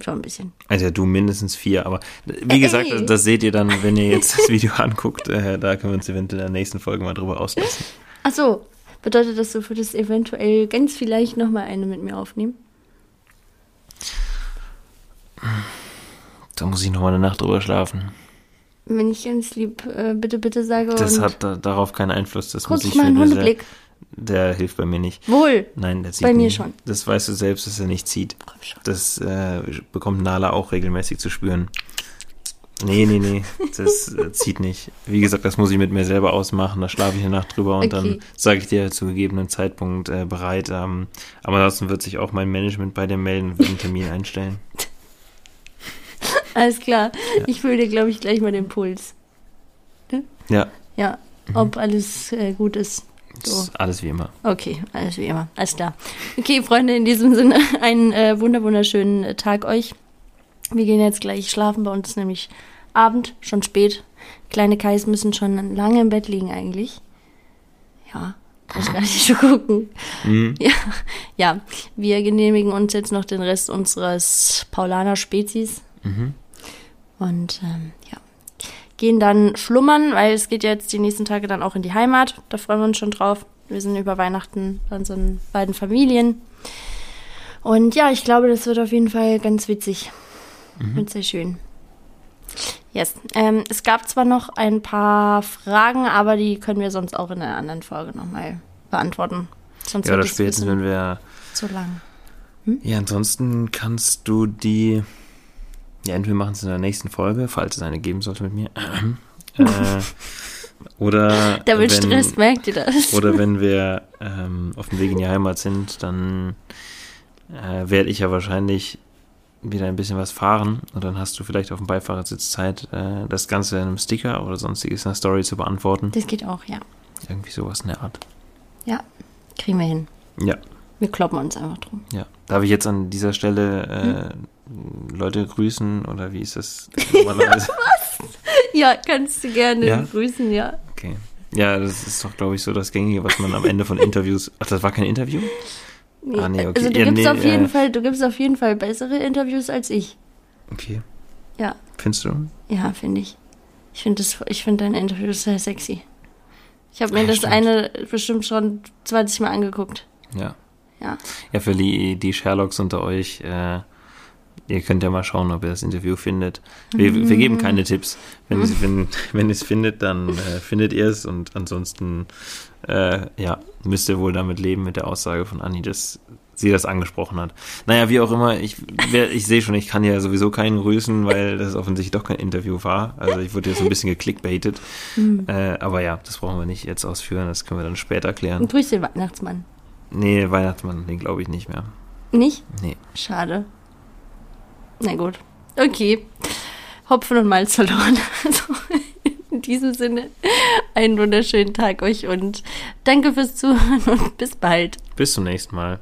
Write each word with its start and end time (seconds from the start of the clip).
Schon 0.00 0.14
ein 0.14 0.22
bisschen. 0.22 0.54
Also 0.68 0.86
ja, 0.86 0.90
du 0.90 1.04
mindestens 1.04 1.54
vier, 1.54 1.84
aber 1.84 2.00
wie 2.24 2.54
Ey. 2.54 2.60
gesagt, 2.60 2.90
das, 2.90 3.04
das, 3.04 3.24
seht 3.24 3.42
ihr 3.42 3.52
dann, 3.52 3.82
wenn 3.82 3.98
ihr 3.98 4.08
jetzt 4.08 4.38
das 4.38 4.48
Video 4.48 4.72
anguckt. 4.76 5.28
Äh, 5.28 5.58
da 5.58 5.76
können 5.76 5.92
wir 5.92 5.98
uns 5.98 6.08
eventuell 6.08 6.40
in 6.40 6.52
der 6.52 6.60
nächsten 6.60 6.80
Folge 6.80 7.04
mal 7.04 7.12
drüber 7.12 7.42
auslassen. 7.42 7.84
Ach 8.22 8.32
so, 8.32 8.66
Bedeutet 9.06 9.38
das, 9.38 9.52
du 9.52 9.62
würdest 9.68 9.94
eventuell 9.94 10.66
ganz 10.66 10.96
vielleicht 10.96 11.36
nochmal 11.36 11.62
eine 11.62 11.86
mit 11.86 12.02
mir 12.02 12.16
aufnehmen? 12.16 12.56
Da 16.56 16.66
muss 16.66 16.82
ich 16.82 16.90
nochmal 16.90 17.14
eine 17.14 17.20
Nacht 17.20 17.40
drüber 17.40 17.60
schlafen. 17.60 18.10
Wenn 18.84 19.12
ich 19.12 19.22
ganz 19.22 19.54
lieb 19.54 19.86
äh, 19.86 20.14
bitte, 20.14 20.40
bitte 20.40 20.64
sage. 20.64 20.92
Das 20.96 21.20
hat 21.20 21.40
da, 21.44 21.54
darauf 21.54 21.92
keinen 21.92 22.10
Einfluss. 22.10 22.50
Das 22.50 22.64
Guck, 22.64 22.78
muss 22.78 22.84
ich 22.84 22.96
mal 22.96 23.06
einen 23.06 23.20
Hundeblick. 23.20 23.64
Der 24.10 24.52
hilft 24.54 24.76
bei 24.76 24.86
mir 24.86 24.98
nicht. 24.98 25.28
Wohl. 25.28 25.66
Nein, 25.76 26.02
der 26.02 26.10
zieht 26.10 26.26
Bei 26.26 26.34
mir 26.34 26.46
nicht. 26.46 26.56
schon. 26.56 26.74
Das 26.84 27.06
weißt 27.06 27.28
du 27.28 27.34
selbst, 27.34 27.68
dass 27.68 27.78
er 27.78 27.86
nicht 27.86 28.08
zieht. 28.08 28.34
Das 28.82 29.18
äh, 29.18 29.62
bekommt 29.92 30.20
Nala 30.20 30.50
auch 30.50 30.72
regelmäßig 30.72 31.18
zu 31.18 31.30
spüren. 31.30 31.68
Nee, 32.84 33.06
nee, 33.06 33.18
nee, 33.18 33.42
das 33.76 34.14
äh, 34.14 34.32
zieht 34.32 34.60
nicht. 34.60 34.90
Wie 35.06 35.22
gesagt, 35.22 35.46
das 35.46 35.56
muss 35.56 35.70
ich 35.70 35.78
mit 35.78 35.92
mir 35.92 36.04
selber 36.04 36.34
ausmachen. 36.34 36.82
Da 36.82 36.90
schlafe 36.90 37.16
ich 37.16 37.22
eine 37.24 37.30
Nacht 37.30 37.56
drüber 37.56 37.78
und 37.78 37.86
okay. 37.86 37.88
dann 37.88 38.20
sage 38.36 38.58
ich 38.58 38.66
dir 38.66 38.90
zu 38.90 39.06
gegebenen 39.06 39.48
Zeitpunkt 39.48 40.10
äh, 40.10 40.26
bereit. 40.26 40.68
Ähm, 40.70 41.06
aber 41.42 41.56
ansonsten 41.56 41.88
wird 41.88 42.02
sich 42.02 42.18
auch 42.18 42.32
mein 42.32 42.50
Management 42.50 42.92
bei 42.92 43.06
dir 43.06 43.16
melden 43.16 43.52
und 43.52 43.66
einen 43.66 43.78
Termin 43.78 44.08
einstellen. 44.10 44.58
Alles 46.54 46.78
klar. 46.80 47.12
Ja. 47.38 47.44
Ich 47.46 47.62
fühle 47.62 47.78
dir, 47.78 47.88
glaube 47.88 48.10
ich, 48.10 48.20
gleich 48.20 48.40
mal 48.42 48.52
den 48.52 48.68
Puls. 48.68 49.14
Ne? 50.12 50.24
Ja. 50.48 50.66
Ja, 50.96 51.18
mhm. 51.48 51.56
ob 51.56 51.76
alles 51.78 52.32
äh, 52.32 52.52
gut 52.52 52.76
ist. 52.76 53.06
So. 53.42 53.70
Alles 53.78 54.02
wie 54.02 54.08
immer. 54.08 54.30
Okay, 54.42 54.82
alles 54.92 55.18
wie 55.18 55.26
immer. 55.26 55.48
Alles 55.56 55.76
klar. 55.76 55.94
Okay, 56.38 56.62
Freunde, 56.62 56.96
in 56.96 57.04
diesem 57.04 57.34
Sinne 57.34 57.58
einen 57.80 58.12
äh, 58.12 58.38
wunderschönen 58.38 59.36
Tag 59.36 59.64
euch. 59.64 59.94
Wir 60.72 60.84
gehen 60.84 61.00
jetzt 61.00 61.20
gleich 61.20 61.50
schlafen. 61.50 61.84
Bei 61.84 61.92
uns 61.92 62.08
ist 62.08 62.16
nämlich 62.16 62.48
Abend, 62.92 63.34
schon 63.40 63.62
spät. 63.62 64.04
Kleine 64.50 64.76
Kais 64.76 65.06
müssen 65.06 65.32
schon 65.32 65.76
lange 65.76 66.00
im 66.00 66.08
Bett 66.08 66.28
liegen 66.28 66.50
eigentlich. 66.50 67.00
Ja, 68.12 68.34
muss 68.74 68.92
gar 68.92 69.00
nicht 69.00 69.22
so 69.26 69.34
gucken. 69.34 69.90
Mhm. 70.24 70.54
Ja, 70.58 70.70
ja, 71.36 71.60
wir 71.96 72.22
genehmigen 72.22 72.72
uns 72.72 72.92
jetzt 72.92 73.12
noch 73.12 73.24
den 73.24 73.42
Rest 73.42 73.70
unseres 73.70 74.66
Paulaner 74.70 75.16
Spezies. 75.16 75.82
Mhm. 76.02 76.34
Und 77.18 77.60
ähm, 77.62 77.92
ja, 78.10 78.18
gehen 78.96 79.20
dann 79.20 79.56
schlummern, 79.56 80.12
weil 80.12 80.34
es 80.34 80.48
geht 80.48 80.62
jetzt 80.62 80.92
die 80.92 80.98
nächsten 80.98 81.24
Tage 81.24 81.46
dann 81.46 81.62
auch 81.62 81.76
in 81.76 81.82
die 81.82 81.94
Heimat. 81.94 82.40
Da 82.48 82.56
freuen 82.56 82.80
wir 82.80 82.86
uns 82.86 82.98
schon 82.98 83.10
drauf. 83.10 83.46
Wir 83.68 83.80
sind 83.80 83.96
über 83.96 84.16
Weihnachten 84.16 84.80
bei 84.88 84.96
unseren 84.96 85.40
beiden 85.52 85.74
Familien. 85.74 86.40
Und 87.62 87.94
ja, 87.94 88.10
ich 88.10 88.22
glaube, 88.22 88.48
das 88.48 88.66
wird 88.66 88.78
auf 88.78 88.92
jeden 88.92 89.10
Fall 89.10 89.40
ganz 89.40 89.66
witzig. 89.66 90.12
Mhm. 90.78 90.98
Und 90.98 91.10
sehr 91.10 91.22
schön. 91.22 91.58
Yes. 92.92 93.14
Ähm, 93.34 93.64
es 93.68 93.82
gab 93.82 94.08
zwar 94.08 94.24
noch 94.24 94.48
ein 94.56 94.80
paar 94.80 95.42
Fragen, 95.42 96.06
aber 96.06 96.36
die 96.36 96.58
können 96.58 96.80
wir 96.80 96.90
sonst 96.90 97.14
auch 97.14 97.30
in 97.30 97.42
einer 97.42 97.56
anderen 97.56 97.82
Folge 97.82 98.16
nochmal 98.16 98.60
beantworten. 98.90 99.48
Sonst 99.84 100.08
ja, 100.08 100.14
oder 100.14 100.26
spätestens, 100.26 100.66
wenn 100.66 100.82
wir. 100.82 101.20
Zu 101.52 101.66
lang. 101.66 102.00
Hm? 102.64 102.80
Ja, 102.82 102.98
ansonsten 102.98 103.70
kannst 103.70 104.26
du 104.28 104.46
die. 104.46 105.02
Ja, 106.06 106.14
entweder 106.14 106.36
machen 106.36 106.52
es 106.52 106.62
in 106.62 106.68
der 106.68 106.78
nächsten 106.78 107.10
Folge, 107.10 107.48
falls 107.48 107.76
es 107.76 107.82
eine 107.82 107.98
geben 107.98 108.22
sollte 108.22 108.44
mit 108.44 108.54
mir. 108.54 108.70
äh, 109.58 110.00
oder. 110.98 111.58
Da 111.64 111.78
wird 111.78 111.92
Stress, 111.92 112.36
merkt 112.36 112.66
ihr 112.66 112.74
das? 112.74 113.12
Oder 113.12 113.36
wenn 113.36 113.60
wir 113.60 114.02
ähm, 114.20 114.72
auf 114.76 114.88
dem 114.88 115.00
Weg 115.00 115.12
in 115.12 115.18
die 115.18 115.26
Heimat 115.26 115.58
sind, 115.58 116.02
dann 116.02 116.54
äh, 117.50 117.88
werde 117.90 118.08
ich 118.08 118.20
ja 118.20 118.30
wahrscheinlich 118.30 118.98
wieder 119.72 119.86
ein 119.86 119.96
bisschen 119.96 120.16
was 120.18 120.30
fahren 120.30 120.80
und 120.94 121.04
dann 121.04 121.18
hast 121.18 121.38
du 121.38 121.44
vielleicht 121.44 121.72
auf 121.72 121.78
dem 121.78 121.86
Beifahrersitz 121.86 122.50
Zeit, 122.50 122.88
äh, 122.92 123.26
das 123.28 123.48
Ganze 123.48 123.76
in 123.76 123.82
einem 123.82 123.98
Sticker 123.98 124.44
oder 124.46 124.56
sonstiges 124.56 125.04
in 125.04 125.08
einer 125.08 125.14
Story 125.14 125.42
zu 125.44 125.56
beantworten. 125.56 126.10
Das 126.12 126.26
geht 126.26 126.44
auch, 126.44 126.64
ja. 126.64 126.78
Irgendwie 127.28 127.50
sowas 127.50 127.80
in 127.80 127.88
der 127.88 128.00
Art. 128.02 128.18
Ja, 128.84 129.00
kriegen 129.58 129.78
wir 129.78 129.86
hin. 129.86 130.08
Ja. 130.40 130.56
Wir 130.98 131.10
kloppen 131.10 131.38
uns 131.38 131.56
einfach 131.56 131.78
drum. 131.78 132.04
Ja. 132.12 132.26
Darf 132.46 132.62
ich 132.62 132.70
jetzt 132.70 132.86
an 132.86 133.10
dieser 133.10 133.32
Stelle 133.32 134.32
äh, 134.32 135.14
Leute 135.14 135.46
grüßen 135.46 136.04
oder 136.06 136.32
wie 136.32 136.40
ist 136.40 136.56
das 136.56 136.88
normalerweise? 137.12 137.68
Ja, 138.72 138.94
kannst 138.96 139.42
du 139.44 139.52
gerne 139.52 139.86
Ja? 139.86 140.02
grüßen, 140.02 140.52
ja. 140.52 140.78
okay. 140.92 141.16
Ja, 141.52 141.78
das 141.78 142.06
ist 142.06 142.24
doch, 142.24 142.36
glaube 142.36 142.54
ich, 142.54 142.62
so 142.62 142.72
das 142.72 142.92
Gängige, 142.92 143.24
was 143.24 143.38
man 143.38 143.54
am 143.54 143.64
Ende 143.64 143.84
von 143.84 143.98
Interviews. 143.98 144.50
Ach, 144.58 144.66
das 144.66 144.82
war 144.82 144.92
kein 144.92 145.04
Interview? 145.04 145.40
Nee, 146.28 146.38
Ah, 146.40 146.48
nee, 146.48 146.66
okay. 146.66 146.72
Also 146.76 146.90
du 146.90 146.98
Ja, 146.98 147.04
gibst 147.04 147.22
nee, 147.22 147.28
auf 147.28 147.44
jeden 147.44 147.64
äh, 147.66 147.68
Fall, 147.68 147.90
du 147.92 148.02
gibst 148.02 148.22
auf 148.24 148.38
jeden 148.40 148.56
Fall 148.56 148.74
bessere 148.74 149.16
Interviews 149.16 149.70
als 149.70 149.90
ich. 149.90 150.16
Okay. 150.72 151.00
Ja, 151.56 151.76
Findest 151.98 152.24
du? 152.24 152.48
ja, 152.68 152.92
finde 152.92 153.20
ich. 153.20 153.36
Ich 153.94 154.02
finde 154.02 154.16
finde 154.64 154.84
deine 154.84 154.98
Interviews 154.98 155.44
sehr 155.44 155.58
sexy. 155.60 156.02
Ich 156.92 157.00
habe 157.00 157.12
mir 157.14 157.20
Ja, 157.20 157.26
das 157.28 157.36
stimmt. 157.36 157.52
eine 157.52 157.90
bestimmt 158.10 158.44
schon 158.44 158.80
20 159.04 159.40
Mal 159.40 159.50
angeguckt. 159.50 160.06
Ja. 160.36 160.54
Ja. 161.00 161.16
Ja, 161.52 161.60
für 161.60 161.74
die, 161.74 162.16
die 162.16 162.32
Sherlocks 162.32 162.80
unter 162.80 163.02
euch, 163.02 163.40
äh, 163.42 163.80
ihr 164.68 164.80
könnt 164.80 165.02
ja 165.02 165.10
mal 165.10 165.24
schauen, 165.24 165.50
ob 165.52 165.64
ihr 165.64 165.70
das 165.70 165.82
Interview 165.82 166.16
findet. 166.16 166.60
Wir, 166.94 167.14
wir 167.14 167.36
geben 167.36 167.58
keine 167.58 167.84
Tipps. 167.84 168.18
Wenn, 168.48 168.60
es, 168.60 168.80
wenn, 168.82 169.08
wenn 169.32 169.48
ihr 169.48 169.52
es 169.52 169.62
findet, 169.62 170.02
dann 170.02 170.30
äh, 170.30 170.60
findet 170.60 170.92
ihr 170.92 171.06
es 171.06 171.26
und 171.26 171.54
ansonsten 171.54 172.26
äh, 172.86 173.26
ja, 173.36 173.58
müsst 173.84 174.08
ihr 174.08 174.18
wohl 174.18 174.32
damit 174.32 174.58
leben 174.58 174.82
mit 174.82 174.96
der 174.96 175.06
Aussage 175.06 175.44
von 175.44 175.60
Anni, 175.60 175.82
dass 175.82 176.20
sie 176.54 176.70
das 176.70 176.86
angesprochen 176.86 177.38
hat. 177.38 177.52
Naja, 177.86 178.08
wie 178.08 178.20
auch 178.20 178.32
immer, 178.32 178.58
ich, 178.58 178.76
ich 179.12 179.46
sehe 179.46 179.60
schon, 179.60 179.74
ich 179.74 179.88
kann 179.88 180.04
ja 180.04 180.18
sowieso 180.20 180.50
keinen 180.50 180.78
grüßen, 180.78 181.26
weil 181.26 181.58
das 181.58 181.74
offensichtlich 181.74 182.12
doch 182.12 182.24
kein 182.24 182.36
Interview 182.36 182.78
war. 182.82 183.14
Also 183.18 183.40
ich 183.40 183.54
wurde 183.54 183.70
jetzt 183.70 183.82
ein 183.82 183.88
bisschen 183.88 184.08
geklickbaitet. 184.08 184.80
Äh, 185.48 185.78
aber 185.80 186.00
ja, 186.00 186.18
das 186.24 186.38
brauchen 186.38 186.58
wir 186.58 186.66
nicht 186.66 186.84
jetzt 186.84 187.04
ausführen, 187.04 187.46
das 187.46 187.66
können 187.66 187.80
wir 187.80 187.84
dann 187.84 187.96
später 187.96 188.32
klären. 188.32 188.62
Und 188.62 188.70
grüß 188.70 188.88
den 188.88 189.02
Weihnachtsmann. 189.02 189.64
Nee, 190.10 190.50
Weihnachtsmann, 190.50 191.06
den 191.06 191.18
glaube 191.18 191.42
ich 191.42 191.48
nicht 191.48 191.68
mehr. 191.68 191.84
Nicht? 192.32 192.64
Nee. 192.82 192.96
Schade. 193.14 193.66
Na 195.00 195.14
gut. 195.14 195.38
Okay. 195.76 196.24
Hopfen 197.08 197.36
und 197.38 197.46
Malz 197.46 197.74
verloren. 197.74 198.18
Also, 198.44 198.74
in 199.50 199.62
diesem 199.62 199.94
Sinne, 199.94 200.28
einen 200.94 201.18
wunderschönen 201.18 201.72
Tag 201.72 202.02
euch 202.02 202.26
und 202.26 202.62
danke 203.04 203.32
fürs 203.32 203.54
Zuhören 203.56 204.02
und 204.06 204.36
bis 204.36 204.54
bald. 204.54 204.98
Bis 205.16 205.32
zum 205.32 205.44
nächsten 205.44 205.76
Mal. 205.76 206.00